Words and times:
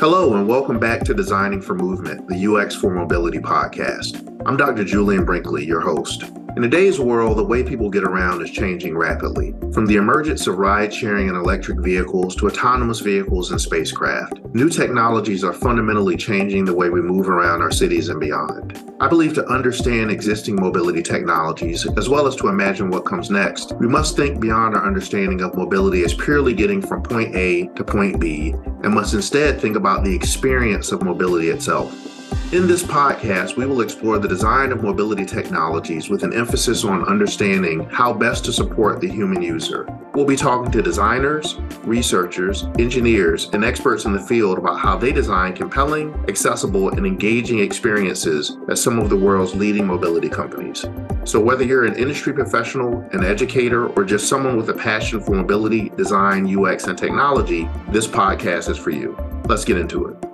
Hello, 0.00 0.32
and 0.32 0.48
welcome 0.48 0.78
back 0.78 1.02
to 1.02 1.12
Designing 1.12 1.60
for 1.60 1.74
Movement, 1.74 2.26
the 2.26 2.46
UX 2.46 2.74
for 2.74 2.90
Mobility 2.90 3.38
podcast. 3.38 4.26
I'm 4.46 4.56
Dr. 4.56 4.82
Julian 4.82 5.26
Brinkley, 5.26 5.66
your 5.66 5.82
host. 5.82 6.24
In 6.56 6.62
today's 6.62 6.98
world, 6.98 7.38
the 7.38 7.44
way 7.44 7.62
people 7.62 7.88
get 7.88 8.02
around 8.02 8.42
is 8.42 8.50
changing 8.50 8.98
rapidly. 8.98 9.54
From 9.72 9.86
the 9.86 9.96
emergence 9.96 10.48
of 10.48 10.58
ride 10.58 10.92
sharing 10.92 11.28
and 11.28 11.36
electric 11.36 11.78
vehicles 11.78 12.34
to 12.36 12.48
autonomous 12.48 12.98
vehicles 12.98 13.52
and 13.52 13.60
spacecraft, 13.60 14.40
new 14.52 14.68
technologies 14.68 15.44
are 15.44 15.52
fundamentally 15.52 16.16
changing 16.16 16.64
the 16.64 16.74
way 16.74 16.90
we 16.90 17.02
move 17.02 17.28
around 17.28 17.62
our 17.62 17.70
cities 17.70 18.08
and 18.08 18.18
beyond. 18.18 18.92
I 18.98 19.06
believe 19.06 19.32
to 19.34 19.46
understand 19.46 20.10
existing 20.10 20.56
mobility 20.56 21.02
technologies, 21.02 21.86
as 21.96 22.08
well 22.08 22.26
as 22.26 22.34
to 22.36 22.48
imagine 22.48 22.90
what 22.90 23.06
comes 23.06 23.30
next, 23.30 23.72
we 23.78 23.86
must 23.86 24.16
think 24.16 24.40
beyond 24.40 24.74
our 24.74 24.84
understanding 24.84 25.40
of 25.42 25.54
mobility 25.54 26.02
as 26.02 26.14
purely 26.14 26.52
getting 26.52 26.82
from 26.82 27.02
point 27.02 27.34
A 27.36 27.68
to 27.76 27.84
point 27.84 28.18
B, 28.20 28.54
and 28.82 28.92
must 28.92 29.14
instead 29.14 29.60
think 29.60 29.76
about 29.76 30.02
the 30.02 30.14
experience 30.14 30.90
of 30.90 31.02
mobility 31.02 31.48
itself. 31.50 32.19
In 32.52 32.66
this 32.66 32.82
podcast, 32.82 33.56
we 33.56 33.64
will 33.64 33.80
explore 33.80 34.18
the 34.18 34.26
design 34.26 34.72
of 34.72 34.82
mobility 34.82 35.24
technologies 35.24 36.10
with 36.10 36.24
an 36.24 36.34
emphasis 36.34 36.82
on 36.82 37.04
understanding 37.04 37.88
how 37.90 38.12
best 38.12 38.44
to 38.46 38.52
support 38.52 39.00
the 39.00 39.08
human 39.08 39.40
user. 39.40 39.86
We'll 40.14 40.24
be 40.24 40.34
talking 40.34 40.72
to 40.72 40.82
designers, 40.82 41.60
researchers, 41.84 42.64
engineers, 42.76 43.48
and 43.52 43.64
experts 43.64 44.04
in 44.04 44.12
the 44.12 44.20
field 44.20 44.58
about 44.58 44.80
how 44.80 44.98
they 44.98 45.12
design 45.12 45.54
compelling, 45.54 46.12
accessible, 46.26 46.88
and 46.88 47.06
engaging 47.06 47.60
experiences 47.60 48.56
at 48.68 48.78
some 48.78 48.98
of 48.98 49.10
the 49.10 49.16
world's 49.16 49.54
leading 49.54 49.86
mobility 49.86 50.28
companies. 50.28 50.84
So, 51.22 51.38
whether 51.38 51.62
you're 51.62 51.84
an 51.84 51.94
industry 51.94 52.32
professional, 52.32 53.08
an 53.12 53.22
educator, 53.22 53.86
or 53.90 54.02
just 54.02 54.28
someone 54.28 54.56
with 54.56 54.68
a 54.70 54.74
passion 54.74 55.20
for 55.20 55.36
mobility, 55.36 55.90
design, 55.90 56.48
UX, 56.52 56.88
and 56.88 56.98
technology, 56.98 57.68
this 57.90 58.08
podcast 58.08 58.68
is 58.68 58.76
for 58.76 58.90
you. 58.90 59.16
Let's 59.44 59.64
get 59.64 59.78
into 59.78 60.06
it. 60.06 60.29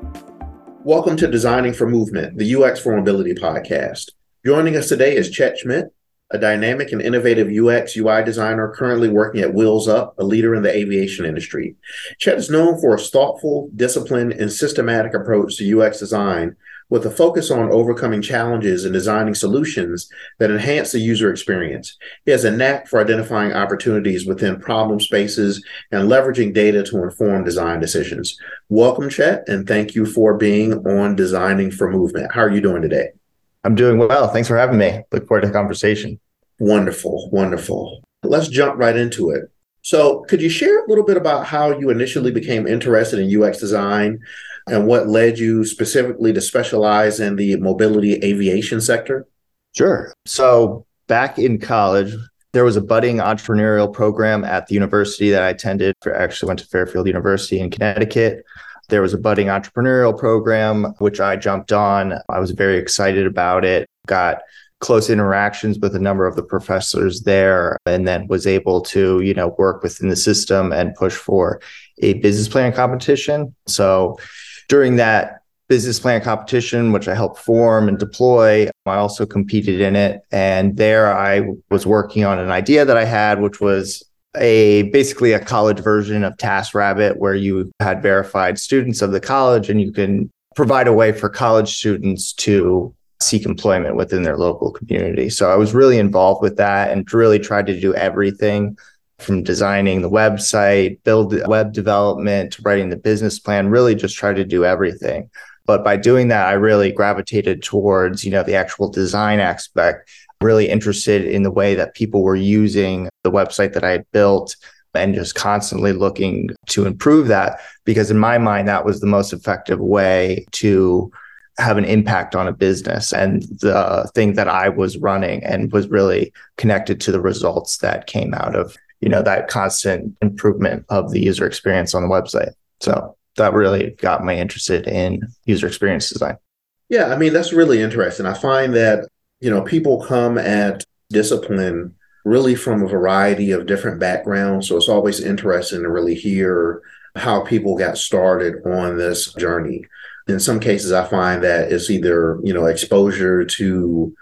Welcome 0.87 1.17
to 1.17 1.27
Designing 1.27 1.73
for 1.73 1.91
Movement, 1.91 2.39
the 2.39 2.55
UX 2.55 2.79
for 2.79 2.97
Mobility 2.97 3.35
podcast. 3.35 4.13
Joining 4.47 4.77
us 4.77 4.89
today 4.89 5.17
is 5.17 5.33
Chet 5.33 5.59
Schmid, 5.59 5.87
a 6.31 6.39
dynamic 6.39 6.93
and 6.93 7.03
innovative 7.03 7.49
UX 7.49 7.97
UI 7.97 8.23
designer 8.23 8.73
currently 8.73 9.09
working 9.09 9.41
at 9.41 9.53
Wheels 9.53 9.89
Up, 9.89 10.15
a 10.17 10.23
leader 10.23 10.55
in 10.55 10.63
the 10.63 10.73
aviation 10.73 11.27
industry. 11.27 11.75
Chet 12.21 12.39
is 12.39 12.51
known 12.51 12.81
for 12.81 12.95
a 12.95 13.01
thoughtful, 13.01 13.69
disciplined, 13.75 14.35
and 14.35 14.53
systematic 14.53 15.13
approach 15.13 15.57
to 15.57 15.83
UX 15.83 15.99
design 15.99 16.55
with 16.89 17.05
a 17.05 17.11
focus 17.11 17.51
on 17.51 17.71
overcoming 17.71 18.23
challenges 18.23 18.85
and 18.85 18.93
designing 18.93 19.35
solutions 19.35 20.09
that 20.39 20.51
enhance 20.51 20.93
the 20.93 21.01
user 21.01 21.31
experience. 21.31 21.97
He 22.25 22.31
has 22.31 22.45
a 22.45 22.51
knack 22.51 22.87
for 22.87 23.01
identifying 23.01 23.53
opportunities 23.53 24.27
within 24.27 24.61
problem 24.61 25.01
spaces 25.01 25.65
and 25.91 26.09
leveraging 26.09 26.55
data 26.55 26.83
to 26.85 27.03
inform 27.03 27.45
design 27.45 27.81
decisions. 27.81 28.39
Welcome, 28.69 29.09
Chet, 29.09 29.49
and 29.49 29.67
thank 29.67 29.95
you 29.95 30.07
for 30.07 30.37
being 30.37 30.75
on 30.87 31.17
Designing 31.17 31.71
for 31.71 31.91
Movement. 31.91 32.33
How 32.33 32.43
are 32.43 32.55
you 32.55 32.61
doing 32.61 32.83
today? 32.83 33.11
I'm 33.65 33.75
doing 33.75 33.99
well. 33.99 34.29
Thanks 34.29 34.49
for 34.49 34.57
having 34.57 34.79
me. 34.79 35.03
Look 35.11 35.27
forward 35.27 35.41
to 35.41 35.49
the 35.49 35.53
conversation. 35.53 36.21
Wonderful, 36.61 37.31
wonderful. 37.33 38.03
Let's 38.23 38.49
jump 38.49 38.79
right 38.79 38.97
into 38.97 39.31
it. 39.31 39.51
So, 39.83 40.25
could 40.29 40.43
you 40.43 40.49
share 40.49 40.85
a 40.85 40.89
little 40.89 41.05
bit 41.05 41.17
about 41.17 41.47
how 41.47 41.71
you 41.71 41.91
initially 41.91 42.33
became 42.33 42.67
interested 42.67 43.21
in 43.21 43.43
UX 43.43 43.59
design? 43.59 44.19
And 44.67 44.87
what 44.87 45.09
led 45.09 45.39
you 45.39 45.65
specifically 45.65 46.33
to 46.33 46.41
specialize 46.41 47.21
in 47.21 47.37
the 47.37 47.57
mobility 47.57 48.15
aviation 48.15 48.81
sector? 48.81 49.27
Sure. 49.77 50.13
So, 50.27 50.87
back 51.07 51.39
in 51.39 51.59
college, 51.59 52.15
there 52.53 52.65
was 52.65 52.77
a 52.77 52.81
budding 52.81 53.19
entrepreneurial 53.19 53.93
program 53.93 54.45
at 54.45 54.67
the 54.67 54.75
university 54.75 55.31
that 55.31 55.43
I 55.43 55.51
attended. 55.51 55.95
I 56.07 56.11
actually 56.11 56.49
went 56.49 56.61
to 56.61 56.67
Fairfield 56.67 57.07
University 57.07 57.61
in 57.61 57.71
Connecticut. 57.71 58.45
There 58.89 59.03
was 59.03 59.13
a 59.13 59.19
budding 59.19 59.49
entrepreneurial 59.49 60.17
program, 60.17 60.95
which 60.99 61.21
I 61.21 61.37
jumped 61.37 61.73
on. 61.73 62.15
I 62.29 62.39
was 62.39 62.53
very 62.53 62.79
excited 62.79 63.27
about 63.27 63.65
it, 63.65 63.89
got 64.07 64.43
close 64.81 65.11
interactions 65.11 65.79
with 65.79 65.97
a 65.97 65.99
number 65.99 66.27
of 66.27 66.37
the 66.37 66.43
professors 66.43 67.23
there, 67.23 67.79
and 67.87 68.07
then 68.07 68.27
was 68.29 68.47
able 68.47 68.81
to, 68.83 69.21
you 69.21 69.35
know, 69.35 69.55
work 69.59 69.83
within 69.83 70.09
the 70.09 70.17
system 70.17 70.73
and 70.73 70.95
push 70.95 71.15
for 71.15 71.61
a 71.99 72.15
business 72.15 72.49
plan 72.49 72.73
competition. 72.73 73.55
So 73.67 74.19
during 74.69 74.97
that 74.97 75.41
business 75.69 75.99
plan 75.99 76.21
competition, 76.21 76.93
which 76.93 77.09
I 77.09 77.15
helped 77.15 77.39
form 77.39 77.89
and 77.89 77.99
deploy, 77.99 78.69
I 78.87 78.97
also 78.97 79.27
competed 79.27 79.81
in 79.81 79.97
it. 79.97 80.21
And 80.31 80.77
there 80.77 81.13
I 81.13 81.43
was 81.71 81.87
working 81.87 82.25
on 82.25 82.39
an 82.39 82.51
idea 82.51 82.85
that 82.85 82.97
I 82.97 83.05
had, 83.05 83.41
which 83.41 83.61
was 83.61 84.03
a 84.37 84.85
basically 84.91 85.33
a 85.33 85.41
college 85.41 85.81
version 85.81 86.23
of 86.23 86.37
TaskRabbit, 86.37 87.17
where 87.17 87.35
you 87.35 87.73
had 87.81 88.03
verified 88.03 88.59
students 88.59 89.03
of 89.03 89.13
the 89.13 89.21
college 89.21 89.71
and 89.71 89.81
you 89.81 89.93
can 89.93 90.31
provide 90.55 90.89
a 90.89 90.93
way 90.93 91.13
for 91.13 91.29
college 91.29 91.77
students 91.77 92.33
to 92.33 92.95
seek 93.21 93.47
employment 93.47 93.97
within 93.97 94.23
their 94.23 94.37
local 94.37 94.71
community. 94.71 95.31
So 95.31 95.51
I 95.51 95.57
was 95.57 95.75
really 95.75 95.99
involved 95.99 96.43
with 96.43 96.57
that 96.59 96.91
and 96.91 97.11
really 97.13 97.39
tried 97.39 97.67
to 97.67 97.81
do 97.81 97.95
everything 97.95 98.77
from 99.19 99.43
designing 99.43 100.03
the 100.03 100.11
website, 100.11 101.03
build 101.05 101.35
web 101.47 101.73
development, 101.73 102.59
writing 102.63 102.91
the 102.91 102.97
business 102.97 103.39
plan, 103.39 103.69
really 103.69 103.95
just 103.95 104.17
try 104.17 104.33
to 104.33 104.45
do 104.45 104.65
everything. 104.65 105.31
But 105.65 105.83
by 105.83 105.97
doing 105.97 106.29
that, 106.29 106.47
I 106.47 106.53
really 106.53 106.93
gravitated 106.93 107.63
towards, 107.63 108.25
you 108.25 108.31
know, 108.31 108.43
the 108.43 108.55
actual 108.55 108.89
design 108.89 109.41
aspect, 109.41 110.09
really 110.41 110.69
interested 110.69 111.25
in 111.25 111.43
the 111.43 111.51
way 111.51 111.75
that 111.75 111.95
people 111.95 112.23
were 112.23 112.37
using 112.37 113.09
the 113.25 113.31
website 113.31 113.73
that 113.73 113.85
I 113.85 113.91
had 113.91 114.11
built 114.13 114.55
and 114.95 115.15
just 115.15 115.35
constantly 115.35 115.93
looking 115.93 116.51
to 116.69 116.87
improve 116.87 117.29
that 117.29 117.61
because 117.85 118.11
in 118.11 118.19
my 118.19 118.39
mind 118.39 118.69
that 118.69 118.85
was 118.85 119.01
the 119.01 119.07
most 119.07 119.33
effective 119.33 119.79
way 119.79 120.47
to 120.53 121.13
have 121.59 121.79
an 121.79 121.85
impact 121.85 122.35
on 122.35 122.49
a 122.49 122.53
business 122.53 123.13
and 123.13 123.43
the 123.61 124.11
thing 124.15 124.35
that 124.35 124.49
I 124.49 124.69
was 124.69 124.99
running 124.99 125.43
and 125.45 125.73
was 125.73 125.89
really 125.89 126.33
connected 126.57 127.01
to 127.03 127.13
the 127.13 127.21
results 127.21 127.79
that 127.79 128.07
came 128.07 128.35
out 128.35 128.55
of 128.55 128.77
you 129.07 129.11
know 129.11 129.23
that 129.23 129.47
constant 129.47 130.17
improvement 130.21 130.85
of 130.89 131.13
the 131.13 131.23
user 131.23 131.47
experience 131.47 131.95
on 131.95 132.03
the 132.03 132.09
website. 132.09 132.51
So 132.81 133.17
that 133.37 133.53
really 133.53 133.91
got 133.99 134.25
me 134.25 134.41
interested 134.41 134.89
in 134.89 135.21
user 135.45 135.69
experience 135.69 136.11
design. 136.11 136.39
Yeah 136.89 137.15
i 137.15 137.17
mean 137.17 137.33
that's 137.33 137.53
really 137.53 137.81
interesting. 137.81 138.27
I 138.27 138.35
find 138.35 138.75
that 138.75 139.09
you 139.41 139.49
know 139.49 139.63
people 139.63 140.05
come 140.05 140.39
at 140.39 140.85
discipline 141.11 141.95
really 142.25 142.57
from 142.57 142.83
a 142.83 142.89
variety 142.89 143.53
of 143.53 143.67
different 143.67 144.01
backgrounds. 144.01 144.67
So 144.67 144.77
it's 144.77 144.89
always 144.89 145.21
interesting 145.21 145.85
to 145.85 145.89
really 145.89 146.17
hear 146.17 146.83
how 147.15 147.43
people 147.45 147.79
got 147.79 147.99
started 147.99 148.55
on 148.67 148.99
this 148.99 149.33
journey. 149.35 149.85
In 150.27 150.41
some 150.41 150.59
cases 150.59 150.91
i 150.91 151.05
find 151.05 151.45
that 151.45 151.71
it's 151.71 151.91
either 151.91 152.41
you 152.43 152.53
know 152.53 152.67
exposure 152.67 153.45
to 153.45 154.13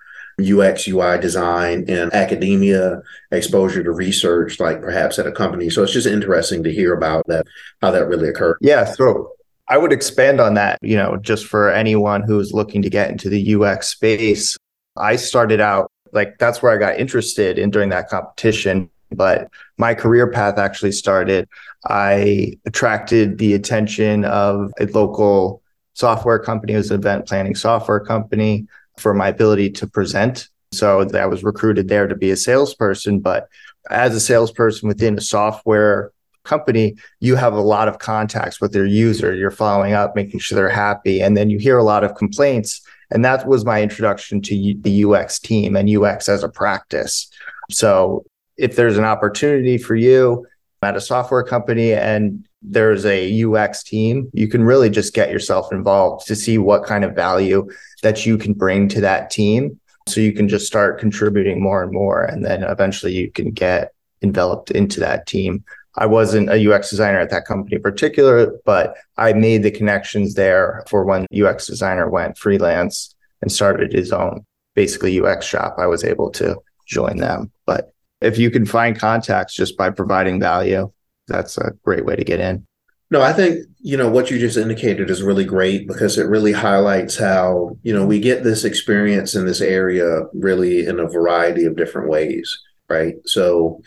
UX, 0.40 0.88
UI 0.88 1.18
design 1.18 1.84
in 1.88 2.12
academia, 2.12 3.02
exposure 3.30 3.82
to 3.82 3.90
research, 3.92 4.60
like 4.60 4.80
perhaps 4.80 5.18
at 5.18 5.26
a 5.26 5.32
company. 5.32 5.70
So 5.70 5.82
it's 5.82 5.92
just 5.92 6.06
interesting 6.06 6.62
to 6.64 6.72
hear 6.72 6.94
about 6.94 7.26
that, 7.28 7.46
how 7.80 7.90
that 7.90 8.06
really 8.08 8.28
occurred. 8.28 8.58
Yeah. 8.60 8.84
So 8.84 9.32
I 9.68 9.78
would 9.78 9.92
expand 9.92 10.40
on 10.40 10.54
that, 10.54 10.78
you 10.82 10.96
know, 10.96 11.16
just 11.16 11.46
for 11.46 11.70
anyone 11.70 12.22
who's 12.22 12.52
looking 12.52 12.82
to 12.82 12.90
get 12.90 13.10
into 13.10 13.28
the 13.28 13.54
UX 13.54 13.88
space. 13.88 14.56
I 14.96 15.16
started 15.16 15.60
out 15.60 15.90
like 16.12 16.38
that's 16.38 16.62
where 16.62 16.72
I 16.72 16.78
got 16.78 16.98
interested 16.98 17.58
in 17.58 17.70
during 17.70 17.88
that 17.90 18.08
competition. 18.08 18.90
But 19.10 19.48
my 19.78 19.94
career 19.94 20.30
path 20.30 20.58
actually 20.58 20.92
started. 20.92 21.48
I 21.86 22.54
attracted 22.64 23.38
the 23.38 23.54
attention 23.54 24.24
of 24.24 24.72
a 24.80 24.86
local 24.86 25.62
software 25.94 26.40
company, 26.40 26.72
it 26.72 26.78
was 26.78 26.90
an 26.90 26.98
event 26.98 27.26
planning 27.26 27.54
software 27.54 28.00
company 28.00 28.66
for 28.98 29.14
my 29.14 29.28
ability 29.28 29.70
to 29.70 29.86
present. 29.86 30.48
So 30.72 31.08
I 31.14 31.26
was 31.26 31.44
recruited 31.44 31.88
there 31.88 32.06
to 32.06 32.14
be 32.14 32.30
a 32.30 32.36
salesperson. 32.36 33.20
But 33.20 33.48
as 33.90 34.14
a 34.14 34.20
salesperson 34.20 34.88
within 34.88 35.18
a 35.18 35.20
software 35.20 36.12
company, 36.44 36.96
you 37.20 37.36
have 37.36 37.54
a 37.54 37.60
lot 37.60 37.88
of 37.88 37.98
contacts 37.98 38.60
with 38.60 38.72
their 38.72 38.86
user. 38.86 39.34
You're 39.34 39.50
following 39.50 39.92
up, 39.92 40.14
making 40.14 40.40
sure 40.40 40.56
they're 40.56 40.68
happy. 40.68 41.22
And 41.22 41.36
then 41.36 41.50
you 41.50 41.58
hear 41.58 41.78
a 41.78 41.84
lot 41.84 42.04
of 42.04 42.14
complaints. 42.14 42.80
And 43.10 43.24
that 43.24 43.46
was 43.46 43.64
my 43.64 43.82
introduction 43.82 44.40
to 44.42 44.74
the 44.80 45.04
UX 45.04 45.38
team 45.38 45.76
and 45.76 45.88
UX 45.88 46.28
as 46.28 46.42
a 46.42 46.48
practice. 46.48 47.30
So 47.70 48.24
if 48.56 48.76
there's 48.76 48.98
an 48.98 49.04
opportunity 49.04 49.78
for 49.78 49.94
you 49.94 50.46
at 50.82 50.96
a 50.96 51.00
software 51.00 51.42
company 51.42 51.92
and 51.92 52.46
there's 52.64 53.04
a 53.04 53.44
UX 53.44 53.82
team, 53.82 54.30
you 54.32 54.48
can 54.48 54.64
really 54.64 54.90
just 54.90 55.14
get 55.14 55.30
yourself 55.30 55.72
involved 55.72 56.26
to 56.26 56.34
see 56.34 56.58
what 56.58 56.84
kind 56.84 57.04
of 57.04 57.14
value 57.14 57.68
that 58.02 58.24
you 58.24 58.38
can 58.38 58.54
bring 58.54 58.88
to 58.88 59.00
that 59.02 59.30
team. 59.30 59.78
So 60.08 60.20
you 60.20 60.32
can 60.32 60.48
just 60.48 60.66
start 60.66 60.98
contributing 60.98 61.62
more 61.62 61.82
and 61.82 61.92
more. 61.92 62.24
And 62.24 62.44
then 62.44 62.62
eventually 62.62 63.14
you 63.14 63.30
can 63.30 63.50
get 63.52 63.92
enveloped 64.22 64.70
into 64.70 65.00
that 65.00 65.26
team. 65.26 65.64
I 65.96 66.06
wasn't 66.06 66.50
a 66.50 66.72
UX 66.72 66.90
designer 66.90 67.20
at 67.20 67.30
that 67.30 67.46
company 67.46 67.76
in 67.76 67.82
particular, 67.82 68.52
but 68.64 68.96
I 69.16 69.32
made 69.32 69.62
the 69.62 69.70
connections 69.70 70.34
there 70.34 70.84
for 70.88 71.04
when 71.04 71.26
UX 71.34 71.66
designer 71.66 72.08
went 72.08 72.36
freelance 72.36 73.14
and 73.40 73.52
started 73.52 73.92
his 73.92 74.12
own 74.12 74.44
basically 74.74 75.20
UX 75.20 75.46
shop. 75.46 75.76
I 75.78 75.86
was 75.86 76.02
able 76.02 76.30
to 76.32 76.56
join 76.86 77.18
them. 77.18 77.52
But 77.64 77.92
if 78.20 78.38
you 78.38 78.50
can 78.50 78.66
find 78.66 78.98
contacts 78.98 79.54
just 79.54 79.76
by 79.76 79.90
providing 79.90 80.40
value, 80.40 80.90
that's 81.26 81.58
a 81.58 81.72
great 81.84 82.04
way 82.04 82.16
to 82.16 82.24
get 82.24 82.40
in. 82.40 82.66
No, 83.10 83.22
I 83.22 83.32
think, 83.32 83.66
you 83.80 83.96
know, 83.96 84.08
what 84.08 84.30
you 84.30 84.38
just 84.38 84.56
indicated 84.56 85.10
is 85.10 85.22
really 85.22 85.44
great 85.44 85.86
because 85.86 86.18
it 86.18 86.26
really 86.26 86.52
highlights 86.52 87.16
how, 87.16 87.76
you 87.82 87.92
know, 87.92 88.04
we 88.04 88.18
get 88.18 88.42
this 88.42 88.64
experience 88.64 89.34
in 89.34 89.46
this 89.46 89.60
area 89.60 90.22
really 90.32 90.86
in 90.86 90.98
a 90.98 91.08
variety 91.08 91.64
of 91.64 91.76
different 91.76 92.08
ways, 92.08 92.58
right? 92.88 93.14
So 93.24 93.80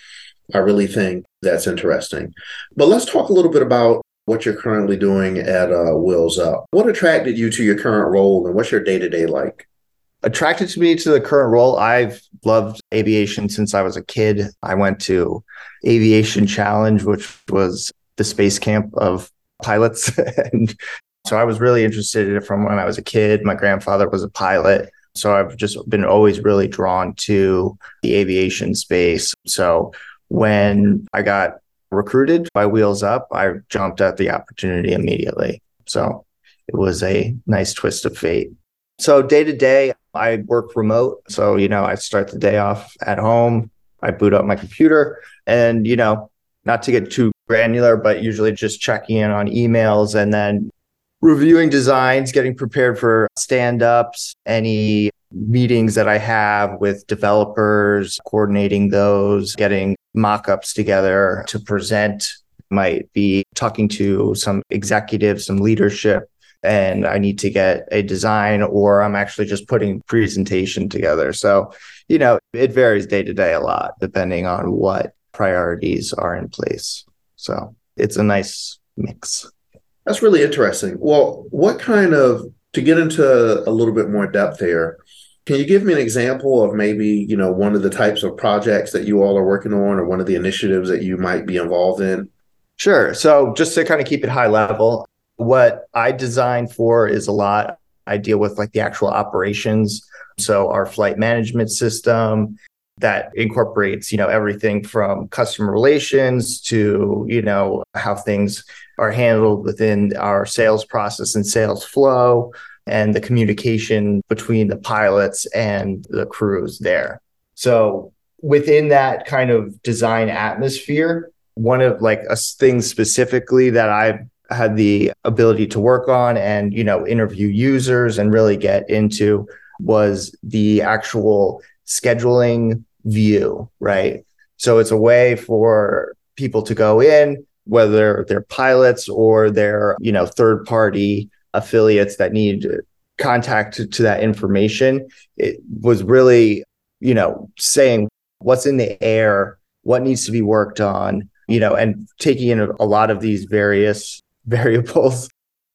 I 0.54 0.60
really 0.60 0.88
think 0.88 1.26
that's 1.42 1.68
interesting. 1.68 2.34
But 2.76 2.88
let's 2.88 3.06
talk 3.06 3.30
a 3.30 3.34
little 3.34 3.52
bit 3.52 3.64
about 3.64 4.02
what 4.26 4.46
you're 4.46 4.56
currently 4.56 4.98
doing 4.98 5.40
at 5.40 5.72
uh, 5.72 5.94
Wheels 5.96 6.40
Up. 6.40 6.66
What 6.72 6.88
attracted 6.88 7.38
you 7.38 7.50
to 7.52 7.64
your 7.64 7.78
current 7.78 8.12
role 8.12 8.46
and 8.46 8.56
what's 8.56 8.72
your 8.72 8.84
day 8.84 9.00
to 9.00 9.10
day 9.10 9.26
like? 9.26 9.67
Attracted 10.24 10.70
to 10.70 10.80
me 10.80 10.96
to 10.96 11.12
the 11.12 11.22
current 11.22 11.52
role, 11.52 11.78
I've 11.78 12.22
loved 12.44 12.82
aviation 12.94 13.50
since 13.50 13.74
I 13.74 13.82
was 13.82 13.96
a 13.96 14.04
kid. 14.04 14.48
I 14.64 14.74
went 14.74 15.00
to 15.02 15.44
Aviation 15.86 16.48
Challenge, 16.48 17.04
which 17.04 17.38
was 17.50 17.92
the 18.16 18.24
space 18.24 18.58
camp 18.58 18.94
of 18.96 19.32
pilots. 19.62 20.18
and 20.54 20.76
so 21.28 21.38
I 21.38 21.44
was 21.44 21.60
really 21.60 21.84
interested 21.84 22.28
in 22.28 22.36
it 22.36 22.46
from 22.46 22.66
when 22.66 22.80
I 22.80 22.86
was 22.86 22.98
a 22.98 23.04
kid. 23.04 23.44
My 23.44 23.54
grandfather 23.54 24.10
was 24.10 24.24
a 24.24 24.30
pilot. 24.30 24.90
So 25.16 25.36
I've 25.36 25.58
just 25.58 25.78
been 25.90 26.06
always 26.06 26.40
really 26.40 26.68
drawn 26.68 27.14
to 27.16 27.78
the 28.02 28.16
aviation 28.16 28.76
space. 28.76 29.34
So 29.46 29.92
when 30.30 31.08
I 31.14 31.22
got 31.22 31.58
recruited 31.92 32.50
by 32.54 32.66
Wheels 32.66 33.04
Up, 33.04 33.28
I 33.32 33.54
jumped 33.70 34.02
at 34.02 34.18
the 34.18 34.30
opportunity 34.30 34.94
immediately. 34.94 35.62
So 35.86 36.26
it 36.68 36.76
was 36.76 37.02
a 37.04 37.36
nice 37.46 37.74
twist 37.74 38.06
of 38.06 38.18
fate. 38.18 38.52
So 39.00 39.22
day 39.22 39.44
to 39.44 39.56
day, 39.56 39.94
I 40.18 40.38
work 40.48 40.76
remote. 40.76 41.22
So, 41.30 41.56
you 41.56 41.70
know, 41.70 41.84
I 41.84 41.96
start 41.96 42.32
the 42.32 42.38
day 42.38 42.58
off 42.58 42.96
at 43.02 43.20
home. 43.20 43.72
I 44.02 44.12
boot 44.12 44.34
up 44.34 44.46
my 44.46 44.56
computer 44.56 45.22
and, 45.46 45.88
you 45.88 45.96
know, 45.96 46.30
not 46.66 46.84
to 46.84 46.92
get 46.92 47.10
too 47.10 47.32
granular, 47.48 47.98
but 47.98 48.22
usually 48.22 48.52
just 48.52 48.80
checking 48.82 49.18
in 49.18 49.32
on 49.32 49.48
emails 49.48 50.14
and 50.14 50.34
then 50.34 50.70
reviewing 51.22 51.70
designs, 51.70 52.32
getting 52.32 52.56
prepared 52.56 53.00
for 53.00 53.28
stand 53.38 53.82
ups, 53.82 54.36
any 54.46 55.10
meetings 55.32 55.96
that 55.96 56.08
I 56.08 56.18
have 56.18 56.80
with 56.80 57.08
developers, 57.08 58.20
coordinating 58.26 58.90
those, 58.90 59.56
getting 59.56 59.96
mock 60.14 60.48
ups 60.48 60.74
together 60.74 61.44
to 61.48 61.60
present. 61.60 62.32
Might 62.70 63.12
be 63.14 63.46
talking 63.56 63.88
to 63.90 64.36
some 64.36 64.62
executives, 64.70 65.46
some 65.46 65.58
leadership, 65.58 66.30
and 66.64 67.06
I 67.06 67.18
need 67.18 67.40
to 67.40 67.50
get 67.50 67.88
a 67.92 68.02
design 68.02 68.62
or 68.62 69.02
I'm 69.02 69.16
actually 69.16 69.46
just 69.46 69.68
putting 69.68 70.02
presentation 70.02 70.90
together. 70.90 71.34
So, 71.34 71.74
you 72.08 72.18
know, 72.18 72.40
it 72.54 72.72
varies 72.72 73.08
day 73.08 73.24
to 73.24 73.34
day 73.34 73.54
a 73.54 73.60
lot 73.60 73.94
depending 74.00 74.46
on 74.46 74.72
what 74.72 75.14
priorities 75.32 76.14
are 76.14 76.36
in 76.36 76.50
place. 76.50 77.06
So 77.36 77.76
it's 77.96 78.18
a 78.18 78.24
nice 78.24 78.80
mix. 78.96 79.50
That's 80.06 80.22
really 80.22 80.44
interesting. 80.44 80.98
Well, 81.00 81.46
what 81.52 81.80
kind 81.80 82.14
of, 82.14 82.46
to 82.74 82.82
get 82.82 82.98
into 83.00 83.68
a 83.68 83.72
little 83.72 83.94
bit 83.94 84.10
more 84.10 84.28
depth 84.28 84.60
here, 84.60 85.00
can 85.46 85.56
you 85.56 85.66
give 85.66 85.84
me 85.84 85.94
an 85.94 86.00
example 86.00 86.62
of 86.62 86.74
maybe, 86.74 87.08
you 87.08 87.38
know, 87.38 87.52
one 87.52 87.76
of 87.76 87.82
the 87.82 87.90
types 87.90 88.24
of 88.24 88.36
projects 88.36 88.92
that 88.92 89.06
you 89.06 89.24
all 89.24 89.38
are 89.38 89.46
working 89.46 89.74
on 89.74 89.98
or 89.98 90.06
one 90.06 90.20
of 90.20 90.26
the 90.26 90.36
initiatives 90.36 90.90
that 90.90 91.04
you 91.04 91.18
might 91.18 91.46
be 91.46 91.58
involved 91.58 92.02
in? 92.02 92.30
Sure. 92.76 93.14
So 93.14 93.54
just 93.56 93.74
to 93.76 93.86
kind 93.86 94.02
of 94.02 94.08
keep 94.08 94.24
it 94.24 94.30
high 94.30 94.48
level, 94.48 95.08
what 95.38 95.88
I 95.94 96.12
design 96.12 96.68
for 96.68 97.08
is 97.08 97.28
a 97.28 97.32
lot. 97.32 97.78
I 98.06 98.18
deal 98.18 98.38
with 98.38 98.58
like 98.58 98.72
the 98.72 98.82
actual 98.82 99.10
operations. 99.10 100.08
So 100.38 100.70
our 100.70 100.86
flight 100.86 101.18
management 101.18 101.72
system, 101.72 102.58
that 103.00 103.32
incorporates 103.36 104.12
you 104.12 104.18
know 104.18 104.28
everything 104.28 104.84
from 104.84 105.28
customer 105.30 105.72
relations 105.72 106.60
to 106.60 107.26
you 107.28 107.42
know 107.42 107.84
how 107.94 108.16
things 108.16 108.66
are 108.98 109.12
handled 109.12 109.64
within 109.64 110.16
our 110.18 110.46
sales 110.46 110.84
process 110.84 111.36
and 111.36 111.46
sales 111.46 111.84
flow 111.84 112.52
and 112.88 113.14
the 113.14 113.22
communication 113.22 114.22
between 114.30 114.68
the 114.68 114.78
pilots 114.78 115.46
and 115.48 116.06
the 116.10 116.26
crews 116.26 116.80
there 116.80 117.22
so 117.56 118.12
within 118.42 118.90
that 118.90 119.26
kind 119.26 119.52
of 119.52 119.82
design 119.84 120.30
atmosphere 120.30 121.30
one 121.54 121.82
of 121.82 122.02
like 122.02 122.22
a 122.30 122.36
thing 122.36 122.82
specifically 122.82 123.70
that 123.70 123.90
i've 123.90 124.20
had 124.50 124.76
the 124.78 125.12
ability 125.24 125.68
to 125.68 125.80
work 125.80 126.08
on 126.08 126.38
and 126.38 126.74
you 126.74 126.84
know 126.84 127.06
interview 127.06 127.48
users 127.48 128.18
and 128.18 128.34
really 128.34 128.58
get 128.58 128.90
into 128.90 129.48
was 129.80 130.36
the 130.44 130.82
actual 130.82 131.62
scheduling 131.86 132.84
view, 133.06 133.70
right? 133.80 134.26
So 134.58 134.80
it's 134.80 134.92
a 134.92 134.98
way 134.98 135.36
for 135.36 136.16
people 136.36 136.62
to 136.64 136.76
go 136.76 137.02
in, 137.02 137.46
whether 137.66 138.26
they're 138.28 138.42
pilots 138.42 139.08
or 139.08 139.50
they're, 139.50 139.96
you 140.00 140.12
know, 140.12 140.26
third 140.26 140.66
party 140.66 141.30
affiliates 141.54 142.18
that 142.18 142.34
need 142.34 142.68
contact 143.18 143.76
to, 143.76 143.88
to 143.88 144.04
that 144.04 144.22
information. 144.22 145.08
It 145.38 145.60
was 145.82 146.04
really, 146.04 146.64
you 147.00 147.14
know, 147.14 147.50
saying 147.58 148.10
what's 148.40 148.66
in 148.66 148.78
the 148.78 149.02
air, 149.04 149.58
what 149.84 150.04
needs 150.04 150.26
to 150.26 150.32
be 150.32 150.42
worked 150.42 150.82
on, 150.82 151.30
you 151.48 151.60
know, 151.60 151.76
and 151.76 152.08
taking 152.20 152.50
in 152.50 152.60
a 152.60 152.86
lot 152.86 153.10
of 153.10 153.22
these 153.22 153.46
various 153.46 154.22
variables 154.58 155.30